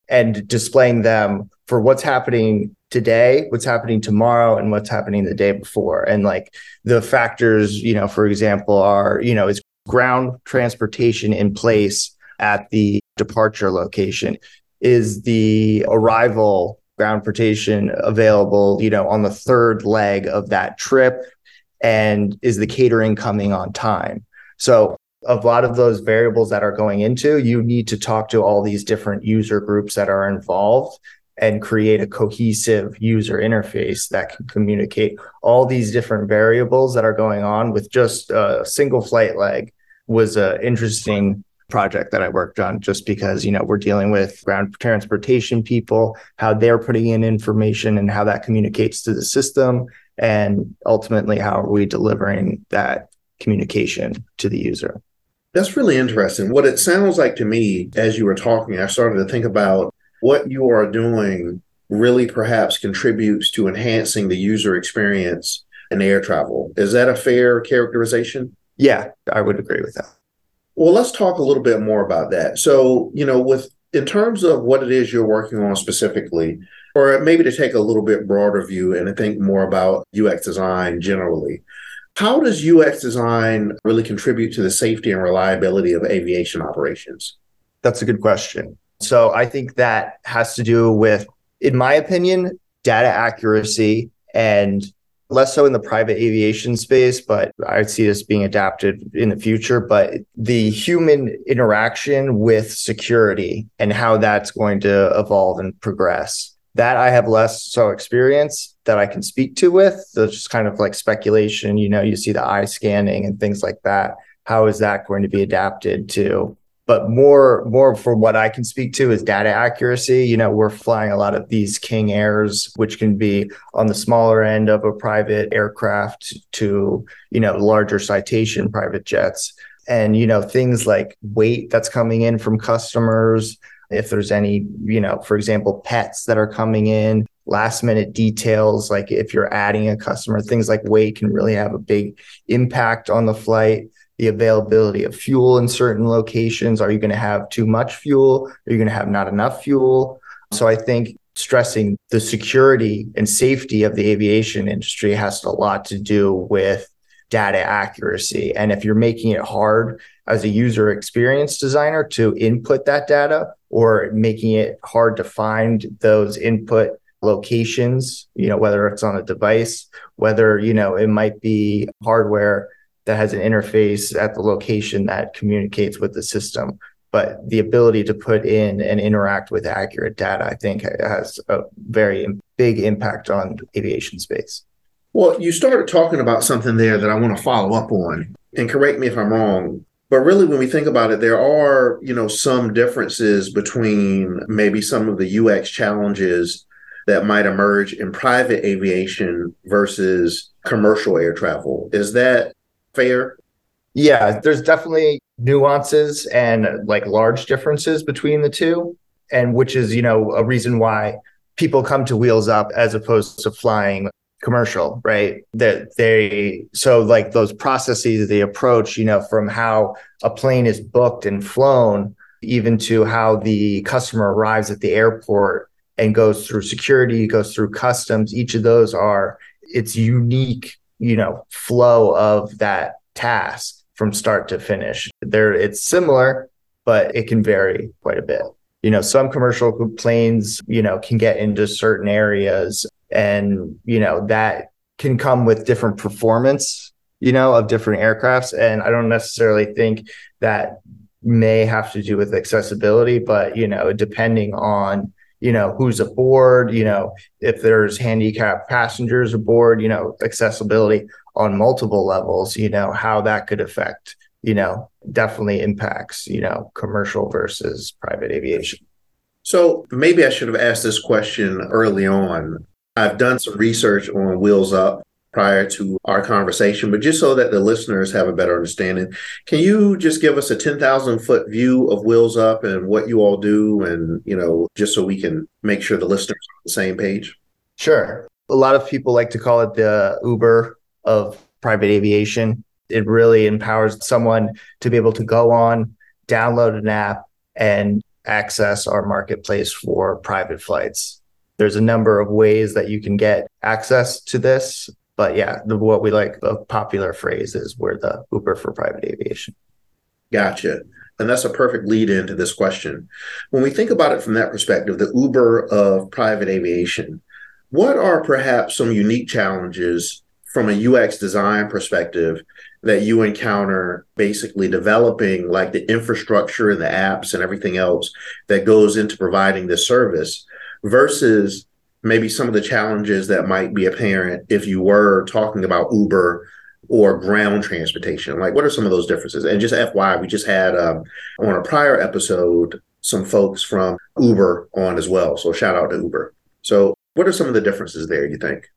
and 0.09 0.47
displaying 0.47 1.03
them 1.03 1.49
for 1.67 1.81
what's 1.81 2.03
happening 2.03 2.75
today, 2.91 3.47
what's 3.49 3.65
happening 3.65 4.01
tomorrow, 4.01 4.59
and 4.59 4.71
what's 4.71 4.91
happening 4.91 5.25
the 5.25 5.35
day 5.35 5.53
before. 5.53 6.03
And 6.03 6.25
like 6.25 6.55
the 6.85 7.01
factors, 7.01 7.79
you 7.79 7.95
know, 7.95 8.09
for 8.09 8.27
example, 8.27 8.77
are, 8.77 9.21
you 9.23 9.35
know, 9.35 9.49
is 9.49 9.63
ground 9.89 10.39
transportation 10.45 11.33
in 11.33 11.55
place 11.55 12.15
at 12.39 12.69
the 12.71 13.01
departure 13.17 13.71
location? 13.71 14.37
Is 14.81 15.23
the 15.23 15.87
arrival 15.89 16.81
ground 16.99 17.23
transportation 17.23 17.91
available, 17.95 18.79
you 18.83 18.91
know, 18.91 19.09
on 19.09 19.23
the 19.23 19.31
third 19.31 19.85
leg 19.85 20.27
of 20.27 20.51
that 20.51 20.79
trip? 20.79 21.25
And 21.83 22.39
is 22.43 22.59
the 22.59 22.67
catering 22.67 23.17
coming 23.17 23.53
on 23.53 23.73
time? 23.73 24.25
So 24.59 24.97
a 25.27 25.37
lot 25.37 25.65
of 25.65 25.77
those 25.77 26.01
variables 26.01 26.51
that 26.51 26.63
are 26.63 26.73
going 26.73 27.01
into, 27.01 27.39
you 27.39 27.63
need 27.63 27.89
to 27.89 27.99
talk 27.99 28.29
to 28.31 28.43
all 28.43 28.63
these 28.63 28.85
different 28.85 29.25
user 29.25 29.61
groups 29.61 29.95
that 29.95 30.09
are 30.09 30.29
involved 30.29 30.99
and 31.39 31.63
create 31.63 32.01
a 32.01 32.07
cohesive 32.07 32.97
user 33.01 33.39
interface 33.39 34.09
that 34.09 34.37
can 34.37 34.47
communicate 34.47 35.19
all 35.41 35.65
these 35.65 35.91
different 35.93 36.29
variables 36.29 36.95
that 36.95 37.05
are 37.05 37.15
going 37.15 37.43
on 37.43 37.73
with 37.73 37.91
just 37.91 38.31
a 38.31 38.63
single 38.65 39.01
flight 39.01 39.37
leg 39.37 39.73
was 40.07 40.37
an 40.37 40.61
interesting 40.63 41.43
project 41.71 42.13
that 42.13 42.23
I 42.23 42.29
worked 42.29 42.61
on 42.61 42.81
just 42.81 43.07
because, 43.07 43.47
you 43.47 43.51
know, 43.51 43.63
we're 43.65 43.79
dealing 43.79 44.11
with 44.11 44.45
ground 44.45 44.77
transportation 44.79 45.63
people, 45.63 46.17
how 46.37 46.53
they're 46.53 46.79
putting 46.79 47.07
in 47.07 47.25
information 47.25 47.97
and 47.97 48.11
how 48.11 48.25
that 48.25 48.43
communicates 48.43 49.03
to 49.03 49.15
the 49.15 49.25
system. 49.25 49.87
And 50.19 50.77
ultimately, 50.85 51.39
how 51.39 51.61
are 51.61 51.71
we 51.71 51.87
delivering 51.87 52.67
that 52.69 53.09
communication 53.41 54.27
to 54.37 54.51
the 54.51 54.59
user? 54.59 55.01
That's 55.55 55.77
really 55.77 55.97
interesting. 55.97 56.51
What 56.51 56.65
it 56.65 56.79
sounds 56.79 57.19
like 57.19 57.37
to 57.37 57.45
me 57.45 57.91
as 57.95 58.17
you 58.17 58.25
were 58.25 58.35
talking, 58.35 58.79
I 58.79 58.87
started 58.87 59.19
to 59.19 59.31
think 59.31 59.45
about 59.45 59.95
what 60.21 60.51
you 60.51 60.69
are 60.71 60.91
doing 60.91 61.61
really 61.91 62.27
perhaps 62.27 62.79
contributes 62.79 63.51
to 63.51 63.69
enhancing 63.69 64.29
the 64.29 64.37
user 64.37 64.77
experience 64.77 65.65
in 65.91 66.01
air 66.01 66.23
travel. 66.23 66.73
Is 66.77 66.93
that 66.93 67.09
a 67.09 67.15
fair 67.15 67.61
characterization? 67.61 68.57
Yeah, 68.79 69.11
I 69.31 69.43
would 69.43 69.59
agree 69.59 69.83
with 69.83 69.95
that. 69.95 70.09
Well, 70.75 70.95
let's 70.95 71.13
talk 71.13 71.37
a 71.37 71.43
little 71.43 71.63
bit 71.63 71.81
more 71.81 72.05
about 72.05 72.31
that. 72.31 72.59
So, 72.59 73.11
you 73.13 73.27
know, 73.27 73.41
with 73.41 73.69
in 73.93 74.07
terms 74.07 74.43
of 74.43 74.63
what 74.63 74.83
it 74.83 74.91
is 74.91 75.13
you're 75.13 75.27
working 75.27 75.59
on 75.59 75.77
specifically, 75.77 76.59
or 76.95 77.19
maybe 77.21 77.45
to 77.45 77.55
take 77.55 77.75
a 77.75 77.81
little 77.81 78.03
bit 78.03 78.27
broader 78.27 78.65
view 78.67 78.97
and 78.97 79.07
to 79.07 79.13
think 79.13 79.39
more 79.39 79.65
about 79.65 80.07
UX 80.19 80.47
design 80.47 81.01
generally, 81.01 81.63
how 82.17 82.41
does 82.41 82.67
UX 82.67 83.01
design 83.01 83.73
really 83.85 84.03
contribute 84.03 84.53
to 84.55 84.63
the 84.63 84.71
safety 84.71 85.11
and 85.13 85.23
reliability 85.23 85.93
of 85.93 86.05
aviation 86.05 86.61
operations? 86.61 87.37
That's 87.83 88.03
a 88.03 88.05
good 88.05 88.21
question. 88.21 88.79
So 89.01 89.33
I 89.35 89.47
think 89.47 89.75
that 89.77 90.19
has 90.25 90.55
to 90.57 90.63
do 90.63 90.93
with, 90.93 91.27
in 91.61 91.77
my 91.77 91.95
opinion, 91.95 92.59
data 92.85 93.09
accuracy 93.09 94.11
and 94.35 94.85
less 95.31 95.55
so 95.55 95.65
in 95.65 95.73
the 95.73 95.81
private 95.81 96.19
aviation 96.19 96.77
space, 96.77 97.21
but 97.21 97.53
I 97.67 97.83
see 97.83 98.07
this 98.07 98.23
being 98.23 98.45
adapted 98.45 99.11
in 99.15 99.31
the 99.31 99.37
future. 99.37 99.81
But 99.81 100.15
the 100.37 100.71
human 100.71 101.37
interaction 101.47 102.39
with 102.39 102.71
security 102.71 103.67
and 103.79 103.93
how 103.93 104.19
that's 104.19 104.51
going 104.51 104.81
to 104.81 105.19
evolve 105.19 105.59
and 105.59 105.79
progress. 105.81 106.55
That 106.75 106.97
I 106.97 107.11
have 107.11 107.29
less 107.29 107.63
so 107.65 107.91
experience 107.91 108.72
that 108.85 108.99
I 108.99 109.07
can 109.07 109.23
speak 109.23 109.57
to 109.57 109.71
with. 109.71 110.05
So 110.09 110.27
just 110.27 110.51
kind 110.51 110.67
of 110.67 110.79
like 110.79 110.95
speculation, 110.95 111.79
you 111.79 111.89
know, 111.89 112.03
you 112.03 112.17
see 112.17 112.33
the 112.33 112.45
eye 112.45 112.65
scanning 112.65 113.25
and 113.25 113.39
things 113.39 113.63
like 113.63 113.81
that. 113.85 114.17
How 114.45 114.67
is 114.67 114.79
that 114.81 115.07
going 115.07 115.23
to 115.23 115.29
be 115.29 115.43
adapted 115.43 116.09
to 116.11 116.57
but 116.87 117.09
more 117.09 117.65
more 117.67 117.95
for 117.95 118.15
what 118.15 118.37
I 118.37 118.49
can 118.49 118.65
speak 118.65 118.93
to 118.95 119.11
is 119.13 119.23
data 119.23 119.49
accuracy. 119.49 120.27
You 120.27 120.37
know, 120.37 120.51
we're 120.51 120.71
flying 120.71 121.13
a 121.13 121.17
lot 121.17 121.35
of 121.35 121.49
these 121.49 121.79
King 121.79 122.13
Airs, 122.13 122.73
which 122.77 122.99
can 122.99 123.17
be 123.17 123.51
on 123.73 123.87
the 123.87 123.95
smaller 123.95 124.43
end 124.43 124.69
of 124.69 124.85
a 124.85 124.93
private 124.93 125.53
aircraft 125.53 126.35
to 126.53 127.07
you 127.31 127.41
know 127.41 127.57
larger 127.57 127.99
citation 127.99 128.71
private 128.71 129.05
jets. 129.05 129.53
and 129.89 130.17
you 130.17 130.27
know 130.27 130.43
things 130.43 130.87
like 130.87 131.17
weight 131.23 131.71
that's 131.71 131.89
coming 131.89 132.23
in 132.23 132.39
from 132.39 132.59
customers 132.59 133.59
if 133.91 134.11
there's 134.11 134.31
any 134.31 134.65
you 134.85 135.01
know 135.01 135.19
for 135.27 135.37
example 135.37 135.81
pets 135.85 136.25
that 136.27 136.39
are 136.39 136.47
coming 136.47 136.87
in 136.87 137.27
last 137.47 137.83
minute 137.83 138.13
details 138.13 138.91
like 138.91 139.11
if 139.11 139.35
you're 139.35 139.53
adding 139.53 139.89
a 139.89 139.97
customer 139.97 140.41
things 140.41 140.69
like 140.69 140.83
weight 140.85 141.17
can 141.17 141.33
really 141.33 141.55
have 141.55 141.75
a 141.75 141.79
big 141.79 142.19
impact 142.49 143.11
on 143.11 143.27
the 143.27 143.35
flight. 143.35 143.89
The 144.19 144.29
availability 144.29 145.03
of 145.03 145.17
fuel 145.17 145.59
in 145.59 145.67
certain 145.67 146.07
locations 146.07 146.81
are 146.81 146.93
you 146.93 146.99
going 146.99 147.11
to 147.11 147.17
have 147.17 147.49
too 147.49 147.67
much 147.67 147.97
fuel? 147.97 148.47
Are 148.47 148.73
you 148.73 148.77
going 148.77 148.87
to 148.87 148.95
have 148.95 149.09
not 149.09 149.27
enough 149.27 149.65
fuel? 149.65 150.21
So 150.53 150.69
i 150.69 150.77
think 150.77 151.17
stressing 151.35 151.97
the 152.11 152.21
security 152.21 153.07
and 153.17 153.29
safety 153.29 153.83
of 153.85 153.97
the 153.97 154.11
aviation 154.11 154.69
industry 154.69 155.15
has 155.15 155.43
a 155.45 155.51
lot 155.51 155.85
to 155.87 155.99
do 155.99 156.33
with 156.51 156.89
data 157.31 157.59
accuracy. 157.59 158.55
And 158.55 158.71
if 158.71 158.85
you're 158.85 158.95
making 158.95 159.31
it 159.31 159.41
hard 159.41 160.01
as 160.27 160.45
a 160.45 160.49
user 160.49 160.91
experience 160.91 161.57
designer 161.57 162.05
to 162.05 162.37
input 162.37 162.85
that 162.85 163.09
data 163.09 163.55
or 163.71 164.11
making 164.13 164.53
it 164.53 164.79
hard 164.85 165.17
to 165.17 165.25
find 165.25 165.87
those 166.01 166.37
input 166.37 166.91
locations, 167.23 168.29
you 168.35 168.49
know, 168.49 168.57
whether 168.57 168.87
it's 168.89 169.03
on 169.03 169.17
a 169.17 169.23
device, 169.23 169.87
whether, 170.17 170.59
you 170.59 170.75
know, 170.75 170.97
it 170.97 171.09
might 171.09 171.41
be 171.41 171.89
hardware 172.03 172.69
that 173.05 173.17
has 173.17 173.33
an 173.33 173.41
interface 173.41 174.17
at 174.21 174.35
the 174.35 174.43
location 174.43 175.07
that 175.07 175.35
communicates 175.35 175.99
with 175.99 176.13
the 176.15 176.23
system. 176.23 176.79
But 177.11 177.47
the 177.49 177.59
ability 177.59 178.05
to 178.05 178.15
put 178.15 178.47
in 178.47 178.81
and 178.81 178.99
interact 178.99 179.51
with 179.51 179.67
accurate 179.67 180.17
data, 180.17 180.47
I 180.47 180.55
think, 180.55 180.83
has 180.83 181.39
a 181.49 181.61
very 181.89 182.27
big 182.57 182.79
impact 182.79 183.29
on 183.29 183.59
aviation 183.77 184.19
space. 184.19 184.65
Well, 185.13 185.39
you 185.39 185.53
started 185.53 185.89
talking 185.89 186.21
about 186.21 186.43
something 186.43 186.79
there 186.79 186.97
that 186.97 187.11
I 187.11 187.15
want 187.15 187.37
to 187.37 187.43
follow 187.43 187.77
up 187.77 187.93
on, 187.93 188.35
and 188.57 188.71
correct 188.71 188.99
me 188.99 189.09
if 189.09 189.19
I'm 189.19 189.29
wrong. 189.29 189.85
But 190.09 190.21
really, 190.21 190.47
when 190.47 190.59
we 190.59 190.67
think 190.67 190.87
about 190.87 191.11
it, 191.11 191.21
there 191.21 191.39
are, 191.39 191.99
you 192.03 192.15
know, 192.15 192.29
some 192.29 192.73
differences 192.73 193.53
between 193.53 194.41
maybe 194.49 194.81
some 194.81 195.09
of 195.09 195.19
the 195.19 195.39
UX 195.39 195.69
challenges 195.69 196.65
that 197.07 197.27
might 197.27 197.47
emerge 197.47 197.93
in 197.93 198.13
private 198.13 198.65
aviation 198.65 199.55
versus 199.67 200.51
commercial 200.65 201.19
air 201.19 201.33
travel. 201.33 201.89
Is 201.93 202.13
that 202.13 202.53
fair? 202.95 203.37
Yeah, 203.95 204.41
there's 204.41 204.63
definitely 204.63 205.21
nuances 205.39 206.27
and 206.27 206.87
like 206.87 207.07
large 207.07 207.47
differences 207.47 208.03
between 208.03 208.43
the 208.43 208.51
two, 208.51 208.97
and 209.31 209.55
which 209.55 209.77
is, 209.77 209.95
you 209.95 210.03
know, 210.03 210.33
a 210.33 210.45
reason 210.45 210.79
why 210.79 211.17
people 211.57 211.83
come 211.83 212.05
to 212.07 212.17
Wheels 212.17 212.49
Up 212.49 212.71
as 212.75 212.95
opposed 212.95 213.41
to 213.41 213.51
flying 213.51 214.09
commercial, 214.43 215.01
right? 215.05 215.43
That 215.55 215.97
they 215.97 216.67
so 216.73 217.01
like 217.03 217.33
those 217.33 217.53
processes, 217.53 218.29
the 218.29 218.41
approach, 218.41 218.97
you 218.97 219.05
know, 219.05 219.23
from 219.23 219.49
how 219.49 219.97
a 220.23 220.31
plane 220.31 220.67
is 220.67 220.81
booked 220.81 221.27
and 221.27 221.45
flown, 221.47 222.15
even 222.43 222.79
to 222.79 223.05
how 223.05 223.37
the 223.37 223.83
customer 223.83 224.33
arrives 224.33 224.71
at 224.71 224.81
the 224.81 224.93
airport 224.93 225.71
and 226.03 226.15
goes 226.15 226.47
through 226.47 226.63
security, 226.63 227.27
goes 227.27 227.55
through 227.55 227.71
customs. 227.71 228.35
Each 228.35 228.55
of 228.55 228.63
those 228.63 228.93
are 228.95 229.39
its 229.63 229.97
unique, 229.97 230.77
you 230.99 231.17
know, 231.17 231.47
flow 231.51 232.17
of 232.17 232.59
that 232.59 232.97
task 233.15 233.83
from 233.95 234.13
start 234.13 234.49
to 234.49 234.59
finish. 234.59 235.11
There, 235.21 235.53
it's 235.53 235.83
similar, 235.83 236.51
but 236.85 237.15
it 237.15 237.29
can 237.29 237.43
vary 237.43 237.91
quite 238.03 238.19
a 238.19 238.23
bit. 238.23 238.43
You 238.83 238.91
know, 238.91 239.01
some 239.01 239.31
commercial 239.31 239.89
planes, 239.97 240.61
you 240.67 240.83
know, 240.83 240.99
can 240.99 241.19
get 241.19 241.37
into 241.37 241.69
certain 241.69 242.09
areas 242.09 242.85
and 243.13 243.79
you 243.85 244.01
know 244.01 244.27
that 244.27 244.73
can 244.99 245.19
come 245.19 245.45
with 245.45 245.67
different 245.67 245.99
performance 245.99 246.93
you 247.21 247.33
know 247.33 247.55
of 247.55 247.69
different 247.69 248.03
aircrafts 248.03 248.57
and 248.59 248.83
i 248.83 248.91
don't 248.91 249.09
necessarily 249.09 249.67
think 249.75 250.09
that 250.41 250.81
may 251.23 251.65
have 251.65 251.93
to 251.93 252.03
do 252.03 252.17
with 252.17 252.35
accessibility 252.35 253.19
but 253.19 253.57
you 253.57 253.69
know 253.69 253.93
depending 253.93 254.55
on 254.55 255.13
you 255.43 255.51
know 255.51 255.75
who's 255.77 255.99
aboard 255.99 256.73
you 256.73 256.85
know 256.85 257.13
if 257.41 257.63
there's 257.63 257.99
handicapped 257.99 258.69
passengers 258.69 259.35
aboard 259.35 259.83
you 259.83 259.89
know 259.89 260.17
accessibility 260.23 261.05
on 261.35 261.59
multiple 261.59 262.07
levels 262.07 262.57
you 262.57 262.69
know 262.69 262.93
how 262.93 263.21
that 263.21 263.49
could 263.49 263.61
affect 263.61 264.17
you 264.43 264.55
know 264.55 264.89
definitely 265.11 265.61
impacts 265.61 266.29
you 266.29 266.41
know 266.41 266.71
commercial 266.75 267.29
versus 267.29 267.95
private 268.01 268.31
aviation. 268.31 268.79
So 269.43 269.85
maybe 269.91 270.25
i 270.25 270.31
should 270.31 270.47
have 270.47 270.57
asked 270.57 270.85
this 270.85 271.01
question 271.01 271.61
early 271.71 272.07
on. 272.07 272.65
I've 272.95 273.19
done 273.19 273.39
some 273.39 273.57
research 273.57 274.09
on 274.11 274.39
Wheels 274.39 274.73
Up 274.73 275.03
prior 275.33 275.69
to 275.71 275.99
our 276.05 276.23
conversation, 276.23 276.91
but 276.91 277.01
just 277.01 277.19
so 277.19 277.35
that 277.35 277.51
the 277.51 277.61
listeners 277.61 278.13
have 278.13 278.29
a 278.29 278.33
better 278.33 278.55
understanding, 278.55 279.13
can 279.47 279.59
you 279.59 279.97
just 279.97 280.21
give 280.21 280.37
us 280.37 280.51
a 280.51 280.57
10,000 280.57 281.19
foot 281.21 281.49
view 281.49 281.89
of 281.89 282.05
Wheels 282.05 282.37
Up 282.37 282.65
and 282.65 282.87
what 282.87 283.09
you 283.09 283.21
all 283.21 283.37
do? 283.37 283.83
And, 283.83 284.23
you 284.25 284.37
know, 284.37 284.69
just 284.75 284.95
so 284.95 285.05
we 285.05 285.21
can 285.21 285.49
make 285.63 285.83
sure 285.83 285.97
the 285.97 286.05
listeners 286.07 286.37
are 286.37 286.57
on 286.57 286.63
the 286.65 286.73
same 286.73 286.97
page? 286.97 287.37
Sure. 287.77 288.29
A 288.49 288.55
lot 288.55 288.75
of 288.75 288.89
people 288.89 289.13
like 289.13 289.31
to 289.31 289.39
call 289.39 289.61
it 289.61 289.75
the 289.75 290.19
Uber 290.23 290.79
of 291.05 291.43
private 291.61 291.91
aviation. 291.91 292.63
It 292.89 293.07
really 293.07 293.47
empowers 293.47 294.07
someone 294.07 294.51
to 294.81 294.91
be 294.91 294.97
able 294.97 295.13
to 295.15 295.25
go 295.25 295.51
on, 295.51 295.97
download 296.29 296.77
an 296.77 296.89
app, 296.89 297.25
and 297.57 298.03
access 298.27 298.87
our 298.87 299.05
marketplace 299.07 299.73
for 299.73 300.17
private 300.17 300.61
flights 300.61 301.23
there's 301.63 301.77
a 301.77 301.81
number 301.81 302.19
of 302.19 302.29
ways 302.29 302.75
that 302.75 302.89
you 302.89 303.01
can 303.01 303.17
get 303.17 303.47
access 303.63 304.21
to 304.21 304.39
this. 304.39 304.91
But 305.17 305.37
yeah, 305.37 305.61
the, 305.67 305.77
what 305.77 306.03
we 306.03 306.11
like, 306.11 306.41
the 306.41 306.57
popular 306.69 307.13
phrase 307.13 307.55
is 307.55 307.77
we're 307.77 307.99
the 307.99 308.25
Uber 308.33 308.57
for 308.57 308.73
private 308.73 309.05
aviation. 309.05 309.55
Gotcha. 310.33 310.81
And 311.19 311.29
that's 311.29 311.45
a 311.45 311.51
perfect 311.51 311.87
lead 311.87 312.09
into 312.11 312.35
this 312.35 312.55
question. 312.55 313.09
When 313.51 313.63
we 313.63 313.71
think 313.71 313.91
about 313.91 314.13
it 314.13 314.23
from 314.23 314.35
that 314.35 314.51
perspective, 314.51 314.99
the 314.99 315.13
Uber 315.15 315.67
of 315.67 316.11
private 316.11 316.49
aviation, 316.49 317.21
what 317.71 317.97
are 317.97 318.25
perhaps 318.25 318.77
some 318.77 318.93
unique 318.93 319.29
challenges 319.29 320.23
from 320.53 320.69
a 320.69 320.87
UX 320.87 321.19
design 321.19 321.69
perspective 321.69 322.43
that 322.83 323.03
you 323.03 323.23
encounter 323.23 324.07
basically 324.17 324.69
developing 324.69 325.49
like 325.49 325.73
the 325.73 325.91
infrastructure 325.91 326.71
and 326.71 326.81
the 326.81 326.87
apps 326.87 327.33
and 327.33 327.43
everything 327.43 327.77
else 327.77 328.11
that 328.49 328.67
goes 328.67 328.97
into 328.97 329.17
providing 329.17 329.67
this 329.67 329.87
service 329.87 330.45
versus 330.85 331.67
maybe 332.03 332.29
some 332.29 332.49
of 332.49 332.55
the 332.55 332.61
challenges 332.61 333.29
that 333.29 333.49
might 333.49 333.75
be 333.75 333.87
apparent 333.87 334.47
if 334.49 334.67
you 334.67 334.83
were 334.83 335.25
talking 335.27 335.65
about 335.65 335.93
Uber 335.93 336.47
or 336.89 337.19
ground 337.19 337.63
transportation? 337.63 338.39
Like, 338.39 338.55
what 338.55 338.65
are 338.65 338.71
some 338.71 338.85
of 338.85 338.91
those 338.91 339.07
differences? 339.07 339.45
And 339.45 339.61
just 339.61 339.75
FYI, 339.75 340.21
we 340.21 340.27
just 340.27 340.47
had 340.47 340.77
um, 340.77 341.05
on 341.39 341.55
a 341.55 341.63
prior 341.63 342.01
episode 342.01 342.81
some 343.01 343.25
folks 343.25 343.63
from 343.63 343.97
Uber 344.19 344.69
on 344.77 344.97
as 344.97 345.09
well. 345.09 345.37
So, 345.37 345.53
shout 345.53 345.77
out 345.77 345.91
to 345.91 345.97
Uber. 345.97 346.35
So, 346.63 346.95
what 347.15 347.29
are 347.29 347.33
some 347.33 347.49
of 347.49 347.55
the 347.55 347.61
differences 347.61 348.09
there, 348.09 348.27
you 348.27 348.39
think? 348.39 348.69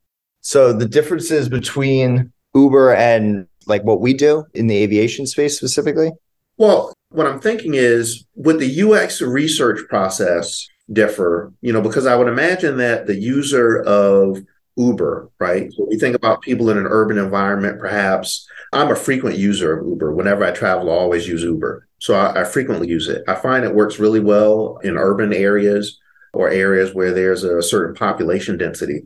So, 0.41 0.73
the 0.73 0.87
differences 0.87 1.49
between 1.49 2.31
Uber 2.53 2.93
and 2.93 3.47
like 3.67 3.83
what 3.83 4.01
we 4.01 4.13
do 4.13 4.45
in 4.53 4.67
the 4.67 4.77
aviation 4.77 5.25
space 5.27 5.57
specifically? 5.57 6.11
Well, 6.57 6.93
what 7.09 7.27
I'm 7.27 7.39
thinking 7.39 7.73
is 7.73 8.25
with 8.35 8.59
the 8.59 8.81
UX 8.81 9.21
research 9.21 9.79
process, 9.89 10.67
differ, 10.91 11.53
you 11.61 11.73
know, 11.73 11.81
because 11.81 12.05
I 12.05 12.15
would 12.15 12.27
imagine 12.27 12.77
that 12.77 13.07
the 13.07 13.15
user 13.15 13.81
of 13.83 14.39
Uber, 14.77 15.31
right? 15.39 15.71
So 15.73 15.87
we 15.89 15.97
think 15.97 16.15
about 16.15 16.41
people 16.41 16.69
in 16.69 16.77
an 16.77 16.87
urban 16.87 17.17
environment, 17.17 17.79
perhaps. 17.79 18.47
I'm 18.73 18.91
a 18.91 18.95
frequent 18.95 19.37
user 19.37 19.79
of 19.79 19.87
Uber. 19.87 20.13
Whenever 20.13 20.43
I 20.43 20.51
travel, 20.51 20.89
I 20.89 20.95
always 20.95 21.27
use 21.27 21.43
Uber. 21.43 21.87
So 21.99 22.15
I, 22.15 22.41
I 22.41 22.43
frequently 22.43 22.87
use 22.87 23.07
it. 23.07 23.23
I 23.27 23.35
find 23.35 23.63
it 23.63 23.73
works 23.73 23.99
really 23.99 24.19
well 24.19 24.79
in 24.83 24.97
urban 24.97 25.33
areas 25.33 25.99
or 26.33 26.49
areas 26.49 26.93
where 26.93 27.13
there's 27.13 27.43
a 27.43 27.63
certain 27.63 27.95
population 27.95 28.57
density. 28.57 29.01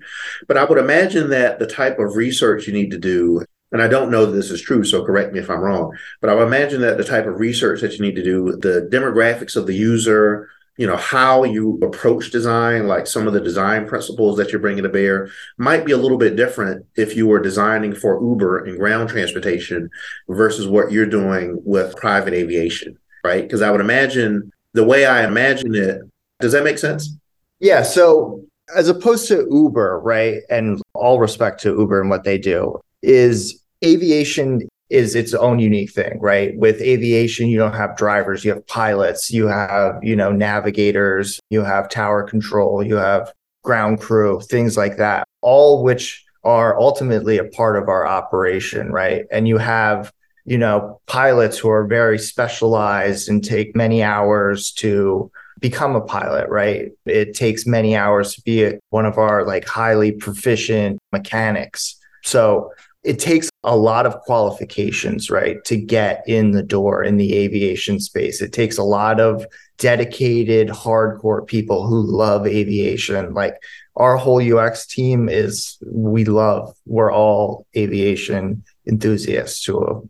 But 0.48 0.58
I 0.58 0.66
would 0.66 0.80
imagine 0.80 1.30
that 1.30 1.60
the 1.60 1.68
type 1.68 2.00
of 2.00 2.16
research 2.16 2.66
you 2.66 2.74
need 2.74 2.90
to 2.92 2.98
do, 2.98 3.46
and 3.72 3.84
I 3.84 3.88
don't 3.88 4.10
know 4.10 4.26
that 4.26 4.32
this 4.32 4.50
is 4.50 4.62
true, 4.62 4.84
so 4.84 5.06
correct 5.06 5.32
me 5.32 5.40
if 5.40 5.50
I'm 5.50 5.60
wrong, 5.60 5.96
but 6.22 6.32
I 6.32 6.34
would 6.34 6.48
imagine 6.48 6.82
that 6.82 6.98
the 6.98 7.04
type 7.04 7.28
of 7.28 7.40
research 7.40 7.82
that 7.82 7.94
you 7.94 8.02
need 8.02 8.16
to 8.16 8.24
do, 8.24 8.58
the 8.58 8.90
demographics 8.92 9.56
of 9.56 9.68
the 9.68 9.76
user, 9.76 10.50
you 10.80 10.88
know 10.88 10.96
how 10.96 11.44
you 11.44 11.78
approach 11.84 12.32
design 12.32 12.88
like 12.88 13.06
some 13.06 13.28
of 13.28 13.34
the 13.34 13.42
design 13.42 13.86
principles 13.86 14.38
that 14.38 14.50
you're 14.50 14.62
bringing 14.62 14.84
to 14.84 14.90
bear 14.90 15.30
might 15.58 15.86
be 15.86 15.92
a 15.92 15.98
little 15.98 16.18
bit 16.18 16.38
different 16.38 16.86
if 16.96 17.18
you 17.18 17.28
were 17.28 17.42
designing 17.42 17.94
for 17.94 18.24
uber 18.24 18.64
and 18.64 18.80
ground 18.80 19.10
transportation 19.10 19.90
versus 20.30 20.68
what 20.68 20.90
you're 20.90 21.06
doing 21.06 21.62
with 21.66 21.96
private 21.98 22.34
aviation 22.34 22.98
right? 23.26 23.44
Because 23.44 23.62
i 23.62 23.70
would 23.70 23.82
imagine 23.82 24.54
the 24.74 24.86
way 24.86 25.06
i 25.06 25.26
imagine 25.26 25.76
it 25.76 26.00
does 26.40 26.54
that 26.54 26.64
make 26.64 26.78
sense? 26.78 27.14
Yeah 27.60 27.84
so 27.84 28.46
as 28.74 28.88
opposed 28.88 29.28
to 29.28 29.46
uber 29.52 30.00
right 30.00 30.44
and 30.50 30.82
all 30.94 31.20
respect 31.20 31.60
to 31.64 31.78
uber 31.78 32.00
and 32.00 32.10
what 32.10 32.24
they 32.24 32.38
do 32.38 32.80
is 33.04 33.62
aviation 33.84 34.69
is 34.90 35.16
its 35.16 35.34
own 35.34 35.60
unique 35.60 35.92
thing, 35.92 36.20
right? 36.20 36.58
With 36.58 36.82
aviation, 36.82 37.48
you 37.48 37.58
don't 37.58 37.76
have 37.76 37.96
drivers, 37.96 38.44
you 38.44 38.52
have 38.52 38.66
pilots, 38.68 39.32
you 39.32 39.48
have, 39.48 40.00
you 40.04 40.16
know, 40.16 40.32
navigators, 40.32 41.40
you 41.50 41.64
have 41.64 41.90
tower 41.90 42.24
control, 42.24 42.84
you 42.84 42.96
have 42.96 43.32
ground 43.64 44.02
crew, 44.02 44.40
things 44.42 44.76
like 44.78 44.98
that, 44.98 45.28
all 45.42 45.84
which 45.84 46.26
are 46.44 46.80
ultimately 46.80 47.38
a 47.38 47.44
part 47.44 47.82
of 47.82 47.90
our 47.90 48.08
operation, 48.08 48.92
right? 48.92 49.26
And 49.32 49.48
you 49.48 49.58
have, 49.58 50.12
you 50.46 50.58
know, 50.58 51.00
pilots 51.06 51.58
who 51.58 51.70
are 51.70 51.86
very 51.86 52.18
specialized 52.18 53.30
and 53.30 53.44
take 53.44 53.76
many 53.76 54.02
hours 54.02 54.72
to 54.74 55.30
become 55.60 55.96
a 55.96 56.02
pilot, 56.02 56.50
right? 56.50 56.92
It 57.06 57.34
takes 57.34 57.66
many 57.66 57.96
hours 57.96 58.34
to 58.36 58.42
be 58.42 58.72
one 58.90 59.06
of 59.06 59.18
our 59.18 59.46
like 59.46 59.68
highly 59.68 60.14
proficient 60.14 61.00
mechanics. 61.12 61.98
So 62.24 62.72
it 63.04 63.20
takes 63.20 63.49
a 63.64 63.76
lot 63.76 64.06
of 64.06 64.20
qualifications, 64.22 65.30
right, 65.30 65.64
to 65.66 65.76
get 65.76 66.24
in 66.28 66.52
the 66.52 66.64
door 66.64 67.04
in 67.04 67.18
the 67.18 67.36
aviation 67.36 68.00
space. 68.00 68.42
It 68.42 68.54
takes 68.54 68.78
a 68.78 68.84
lot 68.84 69.20
of 69.20 69.46
dedicated, 69.78 70.70
hardcore 70.70 71.46
people 71.46 71.86
who 71.86 72.02
love 72.02 72.48
aviation. 72.48 73.34
Like 73.34 73.56
our 73.96 74.16
whole 74.16 74.42
UX 74.42 74.86
team 74.86 75.28
is, 75.28 75.78
we 75.86 76.24
love, 76.24 76.74
we're 76.86 77.12
all 77.12 77.66
aviation 77.76 78.64
enthusiasts 78.88 79.62
to 79.64 79.80
a, 79.80 80.02